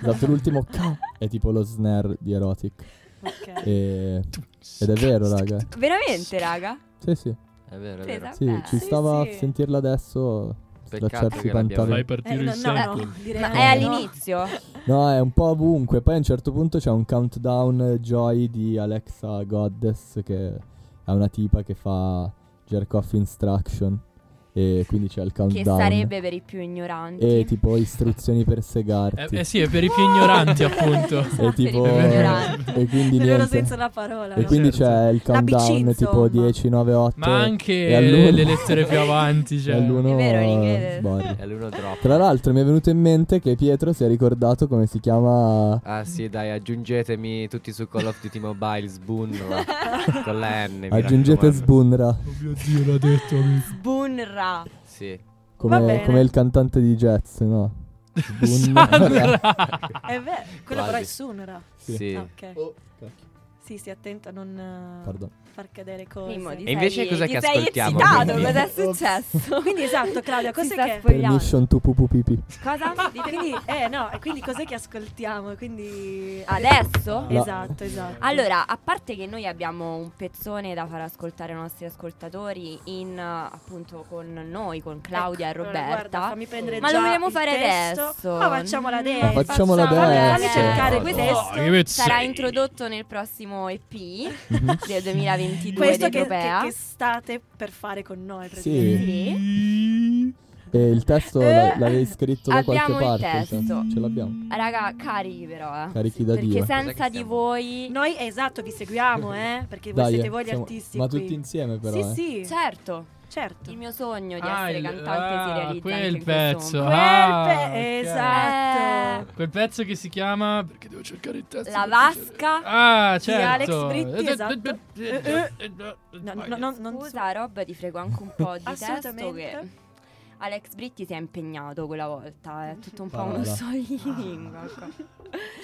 Esatto, 0.00 0.26
l'ultimo 0.26 0.64
K 0.64 0.96
è 1.18 1.28
tipo 1.28 1.50
lo 1.50 1.62
snare 1.62 2.16
di 2.18 2.32
Erotic. 2.32 2.72
Ok. 3.20 3.66
E... 3.66 4.22
Ed 4.80 4.88
è 4.88 4.94
vero, 4.94 5.28
raga. 5.28 5.58
Veramente, 5.76 6.38
raga? 6.38 6.78
sì, 7.04 7.14
sì. 7.14 7.36
È 7.68 7.76
vero, 7.76 8.02
è 8.02 8.04
Sì, 8.04 8.18
vero. 8.18 8.32
Sì, 8.32 8.44
Beh, 8.46 8.62
ci 8.66 8.78
sì, 8.78 8.84
stava 8.86 9.24
sì. 9.24 9.28
a 9.28 9.32
sentirla 9.34 9.76
adesso. 9.76 10.56
Peccato 10.98 11.16
Slacciarsi 11.16 11.46
i 11.46 11.50
pantaloni. 11.50 11.90
Fai 11.92 12.04
partire 12.04 12.34
Eh, 12.34 12.36
no, 12.36 12.42
il 12.42 12.46
no, 12.46 12.52
sample. 12.54 13.04
no, 13.04 13.40
Ma 13.40 13.50
è 13.52 13.64
all'inizio? 13.64 14.44
No, 14.84 15.10
è 15.10 15.20
un 15.20 15.30
po' 15.32 15.44
ovunque. 15.44 16.02
Poi 16.02 16.14
a 16.14 16.16
un 16.18 16.22
certo 16.22 16.52
punto 16.52 16.78
c'è 16.78 16.90
un 16.90 17.04
countdown 17.04 17.80
eh, 17.80 18.00
Joy 18.00 18.50
di 18.50 18.76
Alexa 18.78 19.42
Goddess, 19.44 20.22
che 20.22 20.48
è 21.04 21.10
una 21.10 21.28
tipa 21.28 21.62
che 21.62 21.74
fa 21.74 22.30
jerk 22.66 22.92
off 22.94 23.12
instruction. 23.12 23.98
E 24.54 24.84
quindi 24.86 25.08
c'è 25.08 25.22
il 25.22 25.32
Che 25.32 25.40
countdown. 25.40 25.78
sarebbe 25.78 26.20
per 26.20 26.34
i 26.34 26.42
più 26.44 26.60
ignoranti. 26.60 27.24
E 27.24 27.44
tipo 27.46 27.76
istruzioni 27.78 28.44
per 28.44 28.62
segarti. 28.62 29.34
Eh, 29.34 29.40
eh 29.40 29.44
sì, 29.44 29.60
è 29.60 29.68
per 29.68 29.82
i 29.82 29.88
più 29.90 30.02
ignoranti, 30.04 30.62
appunto. 30.64 31.20
e 31.38 31.52
tipo. 31.54 31.86
e 31.86 32.86
quindi 32.86 33.18
niente. 33.18 33.46
senso 33.46 33.70
della 33.76 33.88
parola. 33.88 34.34
E 34.34 34.40
no? 34.42 34.46
quindi 34.46 34.70
Certo. 34.70 34.84
c'è 34.92 35.08
il 35.10 35.22
La 35.24 35.42
BC, 35.42 35.50
countdown 35.56 35.94
tipo 35.94 36.24
insomma. 36.26 36.28
10, 36.44 36.68
9, 36.68 36.92
8. 36.94 37.14
Ma 37.16 37.40
anche 37.40 37.86
e 37.88 37.94
all'uno- 37.94 38.30
le 38.30 38.44
lettere 38.44 38.84
più 38.84 38.98
avanti, 38.98 39.58
cioè. 39.60 39.74
all'uno 39.76 40.12
È 40.12 40.16
vero, 40.16 40.40
in 40.42 40.48
inglese. 40.50 41.36
È 41.38 41.46
l'uno 41.46 41.68
troppo. 41.70 41.96
Tra 42.02 42.16
l'altro 42.18 42.52
mi 42.52 42.60
è 42.60 42.64
venuto 42.64 42.90
in 42.90 43.00
mente 43.00 43.40
che 43.40 43.56
Pietro 43.56 43.92
si 43.94 44.04
è 44.04 44.08
ricordato 44.08 44.68
come 44.68 44.84
si 44.86 45.00
chiama 45.00 45.80
Ah 45.82 46.04
sì, 46.04 46.28
dai, 46.28 46.50
aggiungetemi 46.50 47.48
tutti 47.48 47.72
su 47.72 47.88
Call 47.88 48.06
of 48.06 48.20
Duty 48.20 48.38
Mobile 48.38 48.86
Sbunra 48.86 49.64
con 50.24 50.38
la 50.38 50.66
N. 50.66 50.88
Aggiungete 50.90 51.46
raccomando. 51.46 51.52
Sbunra 51.56 52.06
Oh 52.08 52.16
mio 52.40 52.52
Dio, 52.64 52.92
l'ha 52.92 52.98
detto. 52.98 53.36
Bunra. 54.42 54.64
Sì. 54.82 55.20
Come, 55.56 56.02
come 56.04 56.20
il 56.20 56.30
cantante 56.30 56.80
di 56.80 56.96
jazz, 56.96 57.40
no? 57.40 57.80
Sbunra. 58.40 58.88
È 60.02 60.20
vero, 60.20 60.42
quello 60.64 60.84
però 60.84 60.98
è. 60.98 61.04
Sunra. 61.04 61.62
Sì. 61.76 61.96
Sì. 61.96 62.14
Ah, 62.14 62.22
ok. 62.22 62.72
Sì, 63.64 63.78
stia 63.78 63.92
attento 63.92 64.28
a 64.28 64.32
non 64.32 64.58
eh, 64.58 65.04
Pardon 65.04 65.30
far 65.52 65.68
cadere 65.70 66.06
cose. 66.08 66.36
Mimo, 66.36 66.50
e 66.50 66.72
invece 66.72 67.06
cosa 67.06 67.26
che 67.26 67.36
ascoltiamo? 67.36 67.98
Eccitato, 67.98 68.32
cosa 68.40 68.64
è 68.64 68.70
successo? 68.74 69.60
quindi 69.62 69.82
esatto, 69.82 70.20
Claudia, 70.20 70.52
cos'è 70.52 70.74
che 70.74 71.00
Permission 71.02 71.66
to 71.68 71.78
pupupipi. 71.78 72.42
Cosa? 72.62 72.92
quindi, 73.22 73.54
eh 73.66 73.88
no, 73.88 74.10
quindi 74.20 74.40
cos'è 74.40 74.64
che 74.64 74.74
ascoltiamo? 74.74 75.54
Quindi 75.54 76.42
adesso? 76.46 77.26
No. 77.28 77.40
Esatto, 77.40 77.84
esatto. 77.84 78.16
Allora, 78.20 78.66
a 78.66 78.78
parte 78.82 79.14
che 79.14 79.26
noi 79.26 79.46
abbiamo 79.46 79.96
un 79.96 80.10
pezzone 80.16 80.74
da 80.74 80.86
far 80.86 81.02
ascoltare 81.02 81.52
ai 81.52 81.58
nostri 81.58 81.84
ascoltatori 81.84 82.78
in 82.84 83.18
appunto 83.18 84.04
con 84.08 84.46
noi, 84.48 84.80
con 84.80 84.96
ecco, 84.96 85.08
Claudia 85.08 85.50
ecco, 85.50 85.60
e 85.60 85.64
Roberta. 85.64 85.78
Allora, 85.78 86.08
guarda, 86.08 86.20
fammi 86.28 86.46
prendere 86.46 86.80
Ma 86.80 86.90
lo 86.90 87.00
vogliamo 87.00 87.30
fare 87.30 87.58
testo. 87.58 88.00
adesso. 88.00 88.36
Ma 88.36 88.48
facciamola 88.48 88.96
mm. 88.96 88.98
adesso. 88.98 89.26
Ma 89.26 89.44
facciamola 89.44 89.82
adesso. 89.82 90.32
Fammi 90.32 90.48
cercare 90.48 91.00
questo. 91.00 91.92
Sarà 91.92 92.20
introdotto 92.22 92.88
nel 92.88 93.04
prossimo 93.04 93.68
EP 93.68 93.92
mhm. 93.92 94.78
del 94.86 95.02
2020. 95.02 95.41
22 95.46 95.86
Questo 95.86 96.08
che, 96.08 96.26
che, 96.26 96.58
che, 96.62 96.72
state 96.72 97.40
per 97.56 97.70
fare 97.70 98.02
con 98.02 98.24
noi, 98.24 98.48
praticamente. 98.48 99.04
Sì. 99.04 100.34
sì. 100.34 100.40
Il 100.74 101.04
testo 101.04 101.42
eh, 101.42 101.74
l'avevi 101.78 102.06
scritto 102.06 102.50
da 102.50 102.64
qualche 102.64 102.92
parte? 102.92 103.44
Cioè, 103.46 103.58
abbiamo 103.58 103.90
ce 103.90 104.00
l'abbiamo. 104.00 104.46
Raga, 104.48 104.94
carichi 104.96 105.44
però, 105.44 105.84
eh. 105.84 105.92
Carichi 105.92 106.16
sì, 106.16 106.24
da 106.24 106.32
perché 106.32 106.48
Dio. 106.48 106.64
Perché 106.64 106.82
senza 106.84 107.08
di 107.10 107.22
voi... 107.22 107.88
Noi, 107.90 108.16
esatto, 108.18 108.62
vi 108.62 108.70
seguiamo, 108.70 109.34
eh. 109.34 109.66
Perché 109.68 109.92
voi 109.92 110.12
siete 110.12 110.30
voi 110.30 110.44
gli 110.44 110.46
siamo... 110.46 110.62
artisti 110.62 110.96
Ma 110.96 111.08
qui. 111.08 111.20
tutti 111.20 111.34
insieme 111.34 111.76
però, 111.78 111.92
Sì, 112.14 112.40
eh. 112.40 112.44
sì. 112.44 112.46
Certo 112.46 113.04
certo. 113.32 113.70
il 113.70 113.76
mio 113.78 113.90
sogno 113.90 114.38
di 114.38 114.46
Ah, 114.46 114.68
essere 114.68 114.78
il- 114.78 114.84
cantante 114.84 115.10
ah, 115.10 115.46
si 115.46 115.52
realizza 115.52 115.80
quel 115.80 116.22
pezzo. 116.22 116.56
questo 116.56 116.82
momento. 116.82 116.96
Quel 117.02 117.08
Ah, 117.08 117.44
pe- 117.46 117.98
ok. 117.98 118.04
esatto. 118.04 119.32
Quel 119.34 119.48
pezzo 119.48 119.84
che 119.84 119.94
si 119.94 120.08
chiama. 120.08 120.64
Perché 120.66 120.88
devo 120.88 121.02
cercare 121.02 121.38
il 121.38 121.44
testo. 121.48 121.70
La 121.70 121.86
vasca. 121.88 122.62
Ah, 122.62 123.18
Di 123.18 123.30
Alex 123.32 123.66
certo. 123.68 123.86
Britti, 123.86 124.26
esatto. 124.28 124.78
No, 126.20 126.34
no, 126.34 126.46
no, 126.56 126.56
non 126.56 126.74
so- 126.74 127.00
Scusa, 127.06 127.32
Rob, 127.32 127.64
ti 127.64 127.74
frego 127.74 127.98
anche 127.98 128.22
un 128.22 128.32
po' 128.36 128.56
di 128.56 128.64
testo 128.64 129.32
che 129.32 129.58
Alex 130.38 130.74
Britti 130.74 131.04
si 131.06 131.12
è 131.12 131.16
impegnato 131.16 131.86
quella 131.86 132.08
volta, 132.08 132.70
è 132.70 132.76
tutto 132.80 133.04
un 133.04 133.10
po' 133.10 133.16
Parola. 133.18 133.34
uno 133.36 133.44
solilingua 133.44 134.60
qua. 134.74 134.88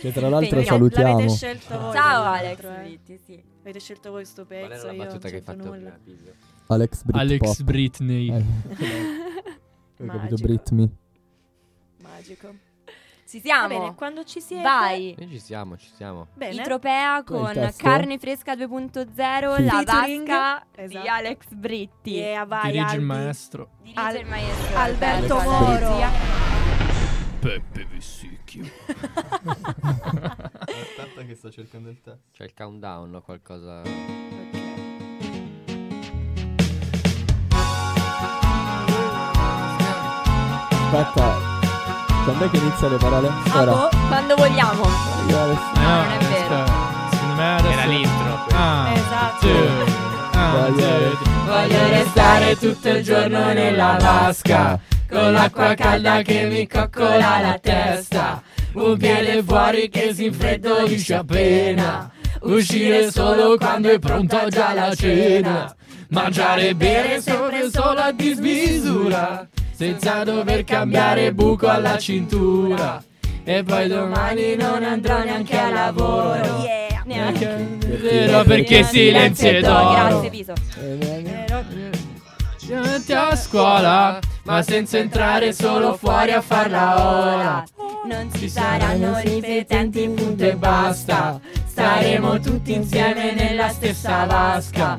Che 0.01 0.13
tra 0.13 0.29
l'altro 0.29 0.61
Impegnato. 0.61 0.67
salutiamo. 0.69 1.09
L'avete 1.09 1.29
scelto 1.35 1.79
voi. 1.81 1.93
Ciao 1.93 2.23
Alex 2.23 2.63
eh. 2.63 2.69
Britti, 2.83 3.19
sì. 3.19 3.43
Avete 3.61 3.81
scelto 3.81 4.11
voi 4.13 4.25
sto 4.25 4.47
Qual 4.47 4.59
pezzo, 4.69 4.73
era 4.75 4.87
la 4.87 4.93
io 4.93 5.05
non 5.11 5.19
che 5.19 5.27
hai 5.35 5.41
fatto 5.43 5.65
nulla. 5.65 5.91
prima? 5.91 6.31
Alex 6.69 7.03
Brit 7.05 7.17
Alex 7.21 7.57
Pop. 7.57 7.63
Britney. 7.67 8.29
Eh, 8.31 8.45
Hai 10.01 10.07
capito 10.07 10.17
Magico. 10.17 10.37
Britney? 10.47 10.89
Magico. 12.03 12.55
Ci 13.29 13.39
Va 13.41 13.45
siamo. 13.45 13.69
bene, 13.69 13.95
quando 13.95 14.25
ci 14.25 14.41
siete 14.41 14.63
Vai. 14.63 15.15
Noi 15.19 15.29
ci 15.29 15.39
siamo, 15.39 15.77
ci 15.77 15.91
siamo. 15.95 16.29
Bene. 16.35 16.63
Itropea 16.63 17.19
il 17.19 17.25
con? 17.25 17.73
Carne 17.77 18.19
Fresca 18.19 18.55
2.0, 18.55 19.55
Sì. 19.57 19.65
la 19.65 19.71
Featuring. 19.83 20.27
vasca 20.27 20.67
di 20.77 20.83
Esatto. 20.83 21.09
Alex 21.09 21.47
Britti. 21.55 22.11
Yeah, 22.13 22.45
vai, 22.47 22.63
Dirige 22.73 22.81
il 22.85 22.89
Albi. 22.91 23.05
maestro. 23.05 23.69
Dirige 23.83 24.01
Al- 24.01 24.17
il 24.17 24.27
maestro 24.27 24.77
Alberto 24.79 25.39
alla 25.39 25.61
Moro. 25.61 25.97
Peppe 27.41 27.85
Vessicchio. 27.85 28.65
Aspetta 29.79 31.23
che 31.27 31.35
sto 31.35 31.51
cercando 31.51 31.91
il 31.91 32.01
testo. 32.01 32.21
C'è 32.33 32.45
il 32.45 32.55
countdown 32.55 33.15
o 33.15 33.21
qualcosa. 33.21 33.83
Aspetta. 40.91 41.57
Quando 42.25 42.45
è 42.45 42.51
che 42.51 42.57
inizia 42.57 42.89
le 42.89 42.97
parole? 42.97 43.29
Ah, 43.53 43.61
Ora. 43.61 43.73
boh, 43.73 43.89
quando 44.09 44.35
vogliamo. 44.37 44.83
Io 45.29 45.43
adesso- 45.43 45.61
No, 45.75 45.81
non 45.81 46.11
è 46.13 46.19
vero. 46.19 46.35
aspetta, 46.35 46.65
Secondo 47.11 47.35
me 47.35 47.55
adesso. 47.57 47.69
Era 47.73 47.85
l'intro. 47.85 48.47
Ah, 48.55 48.89
Esatto. 48.95 49.47
Ah, 50.33 50.51
Voglio-. 50.51 51.19
Voglio 51.47 51.89
restare 51.89 52.57
tutto 52.59 52.89
il 52.91 53.03
giorno 53.03 53.53
nella 53.53 53.97
vasca 53.99 54.79
Con 55.11 55.33
l'acqua 55.33 55.75
calda 55.75 56.21
che 56.23 56.45
mi 56.45 56.67
coccola 56.69 57.41
la 57.41 57.59
testa 57.61 58.43
Un 58.75 58.97
piede 58.99 59.43
fuori 59.43 59.89
che 59.89 60.13
si 60.15 60.27
infreddisce 60.27 61.15
appena 61.15 62.11
Uscire 62.43 63.11
solo 63.11 63.57
quando 63.57 63.89
è 63.89 63.99
pronta 63.99 64.47
già 64.49 64.75
la 64.75 64.95
cena 64.95 65.75
Mangiare 66.11 66.69
e 66.69 66.75
bere 66.75 67.21
sempre 67.23 67.69
solo 67.71 68.01
a 68.01 68.13
dismisura 68.13 69.49
Senza 69.79 70.25
dover 70.25 70.65
cambiare 70.65 71.33
buco 71.33 71.69
alla 71.69 71.99
cintura. 71.99 73.01
E 73.45 73.63
poi 73.63 73.87
domani 73.87 74.57
non 74.57 74.83
andrò 74.83 75.23
neanche 75.23 75.57
a 75.57 75.71
lavoro. 75.71 76.65
Yeah. 76.65 77.05
Neanche. 77.05 77.79
Vero 77.87 78.43
perché? 78.43 78.83
silenzio 78.83 79.49
è 79.51 79.61
d'oro 79.61 79.91
Grazie, 79.93 80.31
Piso. 80.31 80.53
Davanti 82.67 83.13
a 83.13 83.37
scuola 83.37 84.19
Ma 84.43 84.63
senza 84.63 84.99
entrare 84.99 85.53
solo 85.53 85.97
fuori 85.97 86.33
a 86.33 86.41
farla 86.41 87.37
ora. 87.37 87.65
Non 88.05 88.35
ci 88.35 88.49
saranno 88.49 89.21
ripetenti, 89.21 90.09
punto 90.09 90.43
e 90.43 90.57
basta. 90.57 91.41
Staremo 91.69 92.41
tutti 92.41 92.75
insieme 92.75 93.33
nella 93.33 93.69
stessa 93.69 94.25
vasca. 94.25 94.99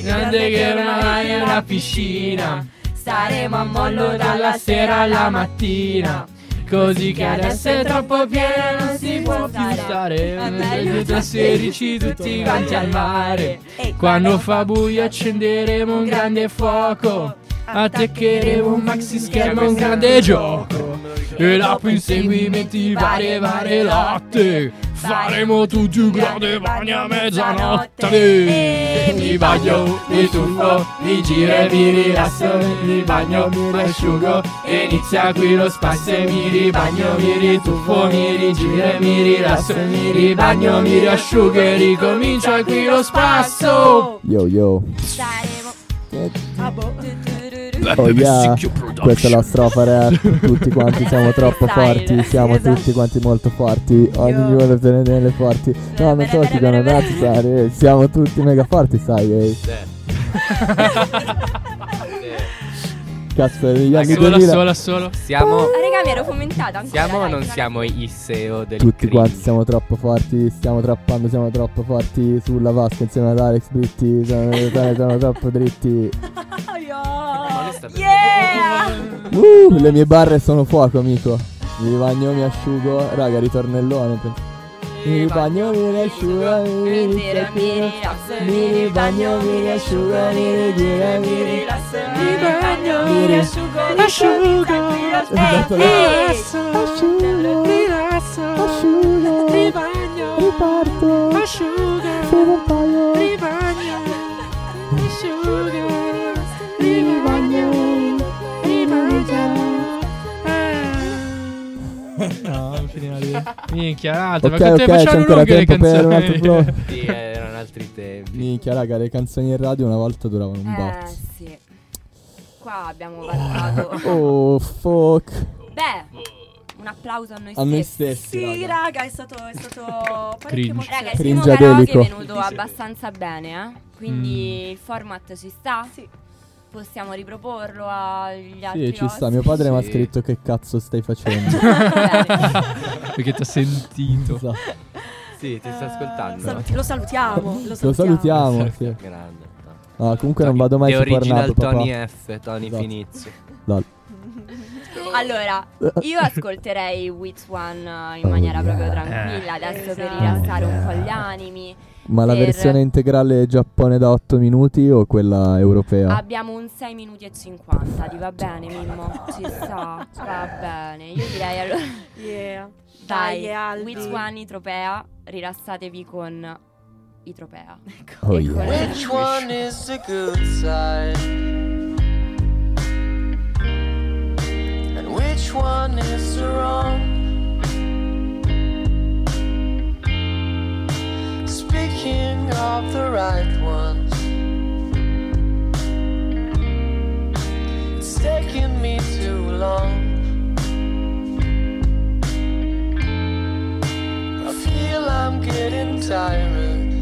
Grande 0.00 0.48
che 0.50 0.72
ormai 0.72 1.26
è 1.26 1.42
una 1.42 1.60
piscina 1.60 2.68
Staremo 3.04 3.54
a 3.54 3.64
mollo 3.64 4.16
dalla 4.16 4.56
sera 4.56 5.00
alla 5.00 5.28
mattina. 5.28 6.24
Così 6.66 7.12
che 7.12 7.24
adesso 7.24 7.68
è 7.68 7.84
troppo 7.84 8.26
piena 8.26 8.82
non 8.82 8.96
si 8.96 9.20
può 9.22 9.46
più 9.46 9.72
stare. 9.74 10.38
È 10.38 10.48
meglio 10.48 11.02
trasferici 11.02 11.98
tutti 11.98 12.40
quanti 12.42 12.74
al 12.74 12.88
mare. 12.88 13.58
Quando 13.98 14.38
fa 14.38 14.64
buio 14.64 15.04
accenderemo 15.04 15.98
un 15.98 16.04
grande 16.06 16.48
fuoco. 16.48 17.36
Attaccheremo 17.66 18.72
un 18.72 18.80
maxi 18.80 19.18
schermo 19.18 19.68
un 19.68 19.74
grande 19.74 20.22
gioco. 20.22 20.98
E 21.36 21.58
dopo 21.58 21.90
inseguimenti 21.90 22.94
varie 22.94 23.38
varie 23.38 23.82
lotte 23.82 24.72
Faremo 24.94 25.66
tutti 25.66 25.98
un 25.98 26.10
grande 26.10 26.58
bagno 26.60 27.00
a 27.00 27.06
mezzanotte 27.06 29.12
Mi 29.14 29.36
bagno, 29.36 30.00
mi 30.08 30.28
tuffo, 30.28 30.86
mi 31.00 31.22
giro 31.22 31.52
e 31.52 31.68
mi 31.70 31.90
rilasso 31.90 32.58
Mi 32.82 33.02
bagno, 33.02 33.48
mi 33.50 33.82
asciugo 33.82 34.42
e 34.64 34.88
inizia 34.90 35.32
qui 35.32 35.54
lo 35.56 35.68
spasso 35.68 36.10
E 36.10 36.24
mi 36.26 36.48
ribagno, 36.48 37.14
mi 37.18 37.38
rituffo, 37.38 38.06
mi 38.06 38.36
rigiro 38.36 38.82
e 38.82 38.96
mi 39.00 39.22
rilasso 39.22 39.74
Mi 39.76 40.10
ribagno, 40.12 40.80
mi 40.80 40.98
riasciugo 41.00 41.60
e 41.60 41.76
ricomincia 41.76 42.62
qui 42.64 42.84
lo 42.84 43.02
spasso 43.02 44.20
Yo 44.22 44.46
yo. 44.46 44.82
Saremo. 45.02 45.72
Ah, 46.58 46.70
boh. 46.70 47.33
Oh 47.96 48.08
yeah. 48.08 48.54
Questa 49.00 49.28
è 49.28 49.30
la 49.30 49.42
strofa 49.42 49.84
rap. 49.84 50.38
Tutti 50.40 50.70
quanti 50.70 51.06
siamo 51.06 51.32
troppo 51.32 51.66
forti. 51.66 52.22
Siamo 52.24 52.54
Esatto. 52.56 52.74
tutti 52.74 52.92
quanti 52.92 53.18
molto 53.22 53.50
forti. 53.50 54.10
Giorno 54.12 54.78
tenere 54.78 55.02
nelle 55.12 55.30
forti. 55.30 55.74
No, 55.98 56.14
non 56.14 56.26
so 56.26 56.40
chi 56.40 56.58
con 56.58 56.82
razzare. 56.82 57.70
Siamo 57.70 58.08
tutti 58.08 58.40
mega 58.42 58.64
forti, 58.68 58.98
sai. 58.98 59.30
ehi. 59.32 59.58
Cazzo, 63.34 63.66
negli 63.72 63.96
anni 63.96 64.12
Solo, 64.12 64.28
2000 64.28 64.52
solo, 64.52 64.72
solo 64.74 65.10
Siamo, 65.24 65.56
Ah, 65.56 65.64
raga, 65.82 66.02
mi 66.04 66.10
ero 66.12 66.22
fomentata 66.22 66.78
ancora. 66.78 67.04
siamo 67.06 67.18
o 67.24 67.26
non 67.26 67.42
siamo 67.42 67.82
i 67.82 68.08
SEO 68.08 68.64
del 68.64 68.78
Tutti 68.78 69.08
quanti 69.08 69.30
cringe? 69.30 69.42
siamo 69.42 69.64
troppo 69.64 69.96
forti, 69.96 70.50
stiamo 70.50 70.80
trappando, 70.80 71.28
siamo 71.28 71.50
troppo 71.50 71.82
forti 71.82 72.40
sulla 72.44 72.70
vasca 72.70 73.02
insieme 73.02 73.30
ad 73.30 73.40
Alex 73.40 73.62
Britti, 73.70 74.24
siamo, 74.24 74.52
siamo 74.70 75.16
troppo 75.16 75.48
dritti. 75.50 76.08
Yeah! 77.94 78.90
Uh, 79.32 79.76
le 79.78 79.92
mie 79.92 80.06
barre 80.06 80.38
sono 80.38 80.64
fuoco, 80.64 80.98
amico. 80.98 81.38
Mi 81.78 81.96
bagno, 81.96 82.32
mi 82.32 82.42
asciugo, 82.42 83.10
raga, 83.14 83.38
ritornellone. 83.38 84.18
penso. 84.22 84.52
Mi 85.04 85.26
bagno, 85.26 85.70
mi 85.70 85.90
riasciugo, 85.90 86.62
mi 86.62 87.02
Intero 87.02 87.48
mi 87.52 87.72
rilasso, 87.74 88.44
Mi 88.46 88.72
ribagno, 88.72 89.38
mi 89.42 89.60
riasciugo, 89.60 90.32
mi 90.32 90.56
rigiro, 90.56 91.20
mi 91.20 91.42
rilasso. 91.42 91.98
Mi 92.16 92.36
bagno, 92.40 93.12
mi 93.12 93.26
riasciugo, 93.26 93.80
Asciugo, 93.98 94.72
Asciugo, 95.36 95.84
asciugo, 96.22 97.32
asciugo, 98.64 99.46
riparto, 100.40 101.30
solo 102.30 102.52
un 102.52 102.64
paio, 102.66 103.14
No, 112.42 112.68
non 112.70 112.88
finirà 112.88 113.18
lì 113.18 113.32
Minchia, 113.72 114.30
altre 114.30 114.54
Ok, 114.54 114.60
Ma 114.60 114.68
con 114.68 114.76
te 114.76 114.82
ok, 114.84 114.88
c'è 114.88 114.96
facciano 114.96 115.18
ancora 115.18 115.34
lunghe 115.36 115.56
le 115.56 115.64
per 115.64 115.78
canzoni 115.78 116.38
flow. 116.38 116.64
Sì, 116.88 117.06
erano 117.06 117.56
altri 117.56 117.94
tempi. 117.94 118.30
Minchia, 118.36 118.74
raga, 118.74 118.96
le 118.96 119.10
canzoni 119.10 119.48
in 119.50 119.56
radio 119.56 119.86
una 119.86 119.96
volta 119.96 120.28
duravano 120.28 120.58
un 120.60 120.66
Eh, 120.66 120.74
botto. 120.76 121.06
sì. 121.36 121.58
Qua 122.58 122.86
abbiamo 122.86 123.24
valutato. 123.24 124.00
Oh, 124.08 124.58
fuck. 124.58 125.46
Beh, 125.72 126.22
un 126.78 126.86
applauso 126.86 127.34
a 127.34 127.38
noi 127.38 127.52
A 127.56 127.64
noi 127.64 127.82
stessi. 127.82 128.26
stessi, 128.26 128.38
Sì, 128.38 128.66
raga. 128.66 128.82
raga, 128.82 129.02
è 129.04 129.08
stato, 129.08 129.34
è 129.34 129.52
stato 129.54 129.82
parecchio 129.84 130.48
Cringe. 130.48 130.70
emozionante. 130.70 130.92
Raga, 130.94 131.10
il 131.10 131.16
primo 131.16 131.40
karaoke 131.42 131.92
è 131.92 132.08
venuto 132.10 132.38
abbastanza 132.38 133.10
bene, 133.10 133.48
eh? 133.52 133.80
Quindi 133.96 134.64
Mm. 134.66 134.70
il 134.70 134.78
format 134.78 135.34
ci 135.36 135.48
sta? 135.50 135.86
Sì. 135.92 136.06
Possiamo 136.74 137.12
riproporlo 137.12 137.86
agli 137.88 138.64
altri 138.64 138.86
Sì, 138.86 138.94
ci 138.94 139.08
sta. 139.08 139.30
Mio 139.30 139.42
padre 139.42 139.70
mi 139.70 139.76
ha 139.76 139.80
Sì. 139.82 139.90
scritto 139.90 140.20
che 140.22 140.38
cazzo 140.42 140.80
stai 140.80 141.02
facendo. 141.02 141.56
Perché 143.14 143.32
ti 143.32 143.42
ha 143.42 143.44
sentito 143.44 144.34
Esatto. 144.34 144.56
Sì, 145.38 145.60
ti 145.60 145.70
sto 145.72 145.84
Eh, 145.84 145.86
ascoltando. 145.86 146.42
saluti- 146.42 146.72
lo 146.74 146.82
salutiamo. 146.82 147.60
Lo 147.66 147.74
salutiamo. 147.76 147.86
Lo 147.86 147.92
salutiamo. 147.92 148.70
sì. 148.76 148.94
Grande. 149.00 149.44
no. 149.98 150.10
Ah, 150.10 150.16
comunque 150.16 150.44
non 150.44 150.56
vado 150.56 150.76
mai 150.78 150.92
su 150.94 151.02
Pornhub, 151.04 151.54
papà. 151.54 151.70
Tony 151.70 151.92
F, 152.08 152.40
Tony 152.40 152.66
Esatto. 152.66 152.82
Finizio. 152.82 153.30
Lol. 153.66 153.84
Allora, 155.14 155.64
io 156.00 156.18
ascolterei 156.18 157.08
Which 157.08 157.42
One 157.48 157.78
eh, 158.14 158.18
in 158.18 158.24
Oh, 158.24 158.28
maniera 158.30 158.60
proprio 158.62 158.86
yeah. 158.86 158.92
tranquilla 159.02 159.52
adesso 159.54 159.94
per 159.94 160.06
Esatto. 160.06 160.18
rilassare 160.18 160.64
un 160.64 160.82
po' 160.84 160.92
gli 160.92 161.08
animi. 161.08 161.76
Ma 162.06 162.26
la 162.26 162.34
versione 162.34 162.80
integrale 162.80 163.46
Giappone 163.46 163.96
da 163.96 164.10
8 164.10 164.36
minuti 164.38 164.90
o 164.90 165.06
quella 165.06 165.58
europea? 165.58 166.14
Abbiamo 166.16 166.52
un 166.52 166.68
6 166.68 166.94
minuti 166.94 167.24
e 167.24 167.32
50, 167.32 168.04
ti 168.08 168.18
va 168.18 168.30
bene 168.30 168.66
Mimmo? 168.68 169.10
Ci 169.34 169.42
sta, 169.48 170.06
va 170.16 170.48
bene. 170.60 171.04
Io 171.12 171.26
direi 171.32 171.60
allora 171.60 171.80
Yeah. 172.16 172.68
dai, 173.06 173.42
Dai. 173.46 173.82
Which 173.82 174.06
One 174.12 174.38
Itropea, 174.40 175.02
rilassatevi 175.24 176.04
con 176.04 176.58
Itropea. 177.22 177.78
Oh 178.28 178.36
E 178.36 178.40
yeah. 178.42 178.52
con- 178.52 178.66
Which 178.66 179.08
one 179.10 179.66
is 179.66 179.84
the 179.86 180.00
good 180.06 180.42
side? 180.60 181.16
And 184.96 185.08
which 185.08 185.52
one 185.54 185.98
is 186.00 186.36
the 186.36 186.46
wrong? 186.46 187.23
Speaking 191.74 192.52
of 192.52 192.92
the 192.92 193.10
right 193.10 193.60
ones, 193.60 194.12
it's 197.98 198.14
taken 198.14 198.80
me 198.80 199.00
too 199.18 199.50
long. 199.50 199.92
I 204.46 204.52
feel 204.52 205.04
I'm 205.08 205.40
getting 205.40 206.00
tired. 206.00 206.92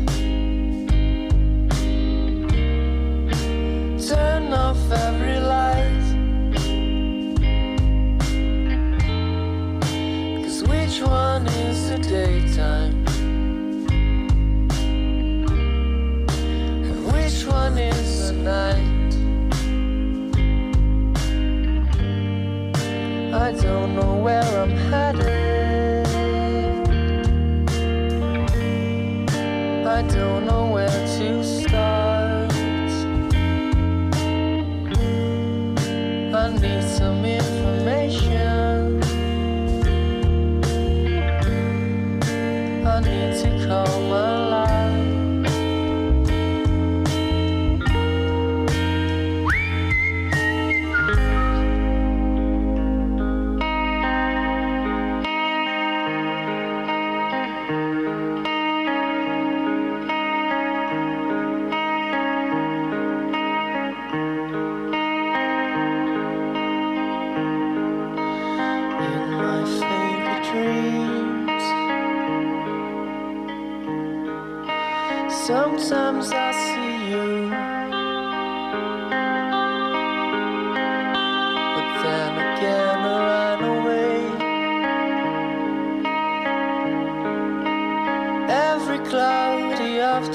turn 4.09 4.55
off 4.55 4.91
every 4.91 5.39
light. 5.39 6.07
Which 10.67 11.03
one 11.03 11.47
is 11.47 11.91
the 11.91 11.99
daytime? 11.99 13.02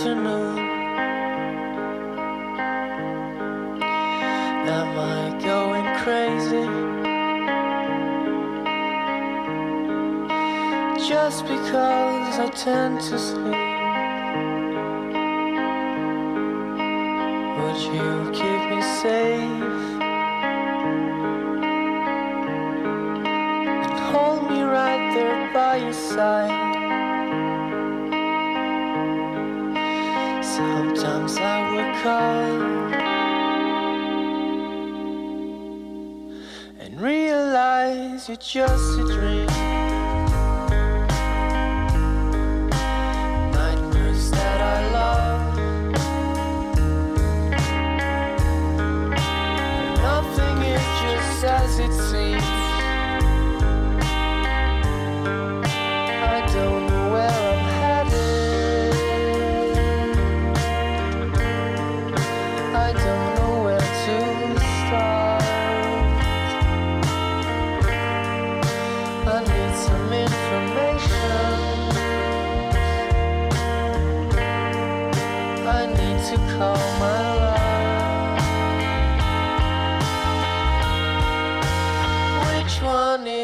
Afternoon. 0.08 0.58
Am 4.70 5.00
I 5.00 5.40
going 5.44 5.88
crazy? 6.04 6.68
just 11.08 11.44
because 11.44 12.40
I 12.40 12.50
tend 12.50 13.00
to 13.00 13.18
sleep. 13.18 13.46
Would 17.58 17.80
you 17.94 18.32
keep 18.34 18.62
me 18.70 18.82
safe 18.82 20.02
and 23.84 24.00
hold 24.12 24.50
me 24.52 24.62
right 24.64 25.14
there 25.16 25.54
by 25.54 25.78
your 25.78 25.94
side? 25.94 26.57
And 36.80 37.02
realize 37.02 38.30
you're 38.30 38.38
just 38.38 39.00
a 39.00 39.04
dream. 39.04 39.87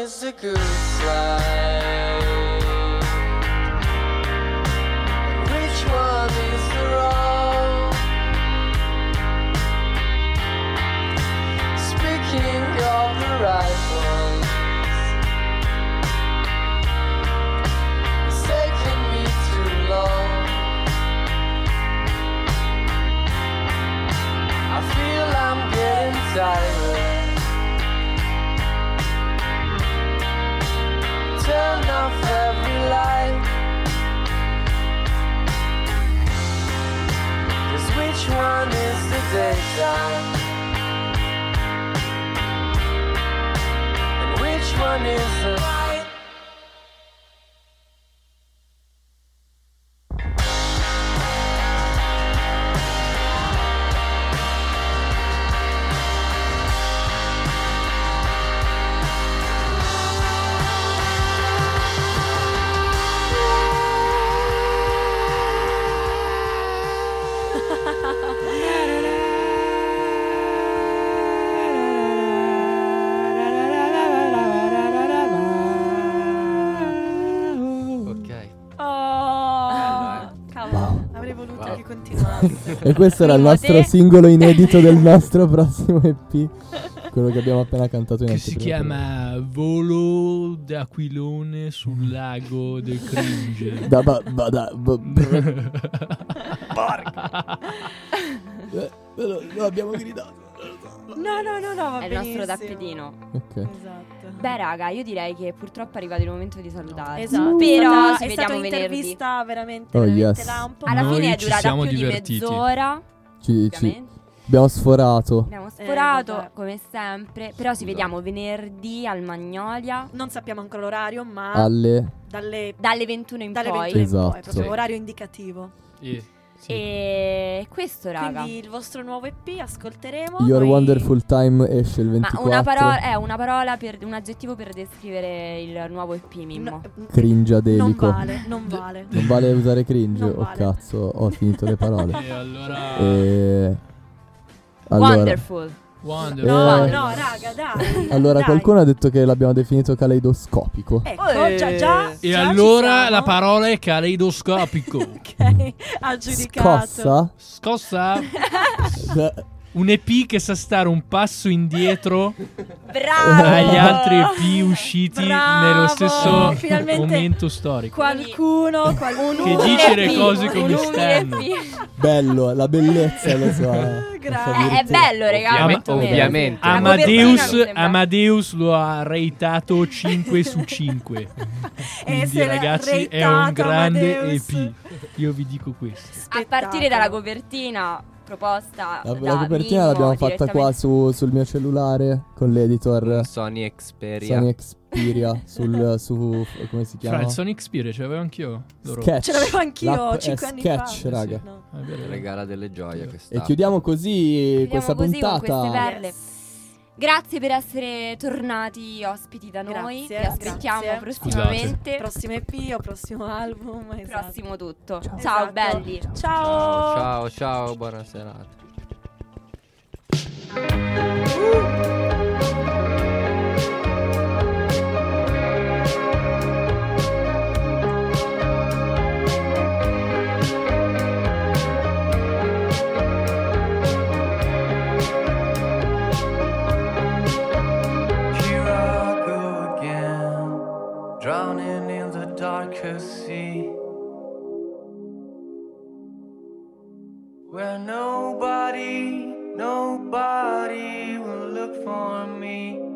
Is 0.04 0.20
the 0.20 0.32
good 0.32 0.58
side? 0.58 1.73
One 44.94 45.06
is 45.06 45.42
the 45.42 45.53
che 81.76 81.82
continuasse. 81.82 82.78
E 82.82 82.92
questo 82.94 83.24
era 83.24 83.34
il 83.34 83.42
nostro 83.42 83.82
singolo 83.82 84.26
inedito 84.28 84.80
del 84.80 84.96
nostro 84.96 85.46
prossimo 85.46 86.00
EP. 86.02 86.48
Quello 87.10 87.30
che 87.30 87.38
abbiamo 87.38 87.60
appena 87.60 87.88
cantato 87.88 88.24
in 88.24 88.30
Che 88.30 88.38
si 88.38 88.56
chiama 88.56 89.38
Volo 89.40 90.56
d'aquilone 90.56 91.70
sul 91.70 92.10
lago 92.10 92.80
del 92.80 93.00
cringe. 93.02 93.86
Da 93.88 94.02
ba, 94.02 94.20
ba, 94.28 94.48
da, 94.48 94.72
ba- 94.74 94.96
br- 94.98 95.70
eh, 98.72 98.90
lo, 99.14 99.42
lo 99.54 99.64
abbiamo 99.64 99.90
gridato. 99.92 100.43
No, 101.06 101.40
no, 101.42 101.58
no, 101.58 101.74
no, 101.74 101.90
va 101.90 101.98
È 102.00 102.06
il 102.06 102.12
nostro 102.14 102.46
tappetino. 102.46 103.12
Ok. 103.32 103.56
Esatto. 103.56 104.32
Beh, 104.40 104.56
raga, 104.56 104.88
io 104.88 105.02
direi 105.02 105.34
che 105.34 105.52
purtroppo 105.56 105.94
è 105.94 105.96
arrivato 105.98 106.22
il 106.22 106.30
momento 106.30 106.60
di 106.60 106.70
salutare. 106.70 107.22
Esatto, 107.22 107.56
Però 107.56 107.90
è 107.90 108.14
stata, 108.14 108.16
ci 108.16 108.24
è 108.24 108.30
stata 108.30 108.52
vediamo 108.52 108.60
venerdì. 108.60 108.76
un'intervista 108.76 109.44
veramente, 109.44 109.96
Oh, 109.98 110.00
veramente 110.02 110.40
yes. 110.40 110.46
lampo. 110.46 110.84
Alla 110.86 111.00
Noi 111.02 111.14
fine 111.14 111.32
è 111.32 111.36
durata 111.36 111.72
più 111.74 111.84
divertiti. 111.86 112.32
di 112.32 112.40
mezz'ora. 112.40 113.02
Ci, 113.42 113.70
ci- 113.70 114.04
abbiamo 114.46 114.68
sforato. 114.68 115.38
Abbiamo 115.40 115.68
sforato 115.70 116.32
vabbè. 116.34 116.50
come 116.54 116.80
sempre. 116.90 117.52
Però 117.54 117.74
ci 117.74 117.84
vediamo 117.84 118.20
venerdì 118.22 119.06
al 119.06 119.22
Magnolia. 119.22 120.08
Non 120.12 120.30
sappiamo 120.30 120.60
ancora 120.60 120.82
l'orario, 120.82 121.24
ma 121.24 121.52
Alle 121.52 122.10
dalle, 122.28 122.74
Dalle 122.78 123.06
21 123.06 123.42
in 123.44 123.52
dalle 123.52 123.68
poi. 123.68 123.78
21 123.92 123.98
in 124.00 124.06
Esatto. 124.06 124.30
poi, 124.30 124.40
proprio 124.40 124.62
Sì. 124.62 124.68
orario 124.68 124.96
indicativo. 124.96 125.70
Eh, 126.00 126.22
sì. 126.64 126.72
E 126.72 127.66
questo, 127.68 128.10
raga. 128.10 128.42
Quindi 128.42 128.58
il 128.58 128.68
vostro 128.68 129.02
nuovo 129.02 129.26
EP 129.26 129.58
ascolteremo. 129.60 130.38
Your 130.40 130.60
noi- 130.60 130.70
Wonderful 130.70 131.24
Time 131.24 131.68
esce 131.68 132.00
il 132.00 132.06
Ma 132.06 132.12
24. 132.14 132.46
una 132.48 132.62
parola, 132.62 133.00
è 133.00 133.14
una 133.14 133.36
parola 133.36 133.76
per 133.76 133.98
un 134.02 134.12
aggettivo 134.14 134.54
per 134.54 134.72
descrivere 134.72 135.60
il 135.60 135.86
nuovo 135.90 136.14
EP 136.14 136.34
Mimmo. 136.36 136.70
No, 136.70 136.80
non 136.94 137.06
Cringiadelico. 137.10 138.10
vale, 138.10 138.44
non 138.46 138.66
vale. 138.68 139.06
Non 139.10 139.26
vale 139.26 139.52
usare 139.52 139.84
cringe? 139.84 140.20
Non 140.24 140.30
Oh 140.36 140.42
vale. 140.42 140.56
cazzo, 140.56 140.98
ho 140.98 141.30
finito 141.30 141.64
le 141.66 141.76
parole. 141.76 142.12
E 142.24 142.30
allora... 142.30 142.96
e... 142.96 143.76
Allora, 144.88 145.14
Wonderful. 145.14 145.72
Wonder. 146.04 146.44
No, 146.44 146.84
Eh. 146.84 146.90
no, 146.90 147.08
raga, 147.14 147.52
dai. 147.54 148.08
allora 148.12 148.34
dai. 148.34 148.44
qualcuno 148.44 148.80
ha 148.80 148.84
detto 148.84 149.08
che 149.10 149.24
l'abbiamo 149.24 149.52
definito 149.52 149.94
caleidoscopico. 149.96 151.00
Ecco, 151.04 151.28
Eh. 151.46 151.56
già, 151.56 151.74
già. 151.76 152.10
E 152.12 152.16
già 152.16 152.16
ci 152.20 152.32
allora 152.34 152.90
siamo. 152.92 153.10
la 153.10 153.22
parola 153.22 153.68
è 153.68 153.78
caleidoscopico. 153.78 154.98
Ok, 155.34 155.72
ha 156.00 156.16
giudicato. 156.16 156.86
Scossa? 156.86 157.30
Scossa 157.36 158.20
Eh, 159.16 159.34
un 159.74 159.88
EP 159.88 160.26
che 160.26 160.38
sa 160.38 160.54
stare 160.54 160.88
un 160.88 161.06
passo 161.08 161.48
indietro 161.48 162.34
Bravo! 162.92 163.42
dagli 163.42 163.76
altri 163.76 164.16
EP 164.16 164.64
usciti 164.64 165.24
Bravo! 165.24 165.66
nello 165.66 165.88
stesso 165.88 166.52
Finalmente 166.52 166.96
momento 167.00 167.48
storico. 167.48 167.94
Qualcuno, 167.96 168.94
qualcuno. 168.94 169.44
Che 169.44 169.56
dice 169.64 169.94
le 169.94 170.14
cose 170.14 170.48
come 170.48 170.76
stanno. 170.76 171.38
Bello, 171.94 172.52
la 172.52 172.68
bellezza 172.68 173.36
lo 173.36 173.52
so. 173.52 174.12
Grazie. 174.20 174.76
Eh, 174.76 174.80
è 174.80 174.84
bello, 174.84 175.26
raga. 175.26 175.50
Ovviamente- 175.52 175.90
ovviamente. 175.90 176.58
Amadeus, 176.66 177.70
Amadeus 177.74 178.52
lo 178.54 178.74
ha 178.74 179.02
rateato 179.02 179.86
5 179.86 180.42
su 180.44 180.62
5. 180.64 181.28
Quindi 182.04 182.42
ragazzi 182.44 183.04
è 183.04 183.26
un 183.26 183.50
grande 183.52 184.16
Amadeus. 184.18 184.48
EP. 184.48 184.72
Io 185.16 185.32
vi 185.32 185.46
dico 185.46 185.74
questo. 185.76 186.08
A 186.28 186.44
partire 186.48 186.88
dalla 186.88 187.08
copertina 187.08 188.02
proposta 188.24 189.00
La, 189.04 189.12
da 189.12 189.20
la 189.20 189.36
copertina 189.38 189.80
Mimmo 189.86 189.92
l'abbiamo 190.06 190.14
fatta 190.14 190.46
qua 190.50 190.72
su- 190.72 191.10
sul 191.12 191.30
mio 191.32 191.44
cellulare 191.44 192.22
con 192.34 192.52
l'editor 192.52 193.20
Sony 193.26 193.72
Xperia. 193.74 194.38
Sony 194.38 194.54
Xperia 194.54 195.40
sul 195.44 195.94
su 196.00 196.46
come 196.70 196.84
si 196.84 196.96
chiama? 196.98 197.22
il 197.22 197.28
Sonic 197.30 197.60
Spirit 197.60 197.92
ce 197.94 198.02
l'avevo 198.02 198.20
anch'io. 198.20 198.64
Loro. 198.82 199.02
Sketch. 199.02 199.24
Ce 199.24 199.32
l'avevo 199.32 199.58
anch'io 199.58 199.90
L'app 199.94 200.14
è 200.14 200.18
5 200.18 200.46
anni 200.46 200.60
Sketch, 200.60 201.00
fa. 201.02 201.10
raga. 201.10 201.40
No. 201.44 201.62
È 201.72 201.76
vero, 201.82 201.92
è 201.94 201.96
vero. 201.98 202.10
Regala 202.10 202.44
delle 202.44 202.70
gioie 202.70 203.10
E 203.28 203.42
chiudiamo 203.42 203.80
così 203.80 204.66
Chiudiamo 204.68 204.68
questa 204.70 204.94
così 204.94 205.20
con 205.20 205.30
puntata. 205.30 205.38
queste 205.60 205.70
perle. 205.78 206.06
Yes. 206.06 206.32
Grazie 206.96 207.40
per 207.40 207.50
essere 207.50 208.16
tornati 208.18 209.02
ospiti 209.04 209.50
da 209.50 209.62
noi. 209.62 210.06
Grazie, 210.06 210.18
Vi 210.18 210.26
aspettiamo 210.26 210.80
grazie. 210.80 211.00
prossimamente. 211.00 211.96
Prossimo 211.96 212.32
EP 212.34 212.74
o 212.74 212.78
prossimo 212.78 213.24
album. 213.26 213.92
Esatto. 213.96 214.22
Prossimo 214.24 214.56
tutto. 214.56 215.00
Ciao, 215.00 215.16
Esatto. 215.16 215.52
belli. 215.52 216.00
Ciao. 216.00 216.14
Ciao, 216.14 216.94
ciao, 216.94 217.30
ciao, 217.30 217.76
buona 217.76 218.04
serata. 218.04 218.62
Here 220.56 222.03
Where 247.54 247.78
nobody, 247.78 249.26
nobody 249.54 251.18
will 251.18 251.50
look 251.50 251.84
for 251.84 252.26
me. 252.26 252.93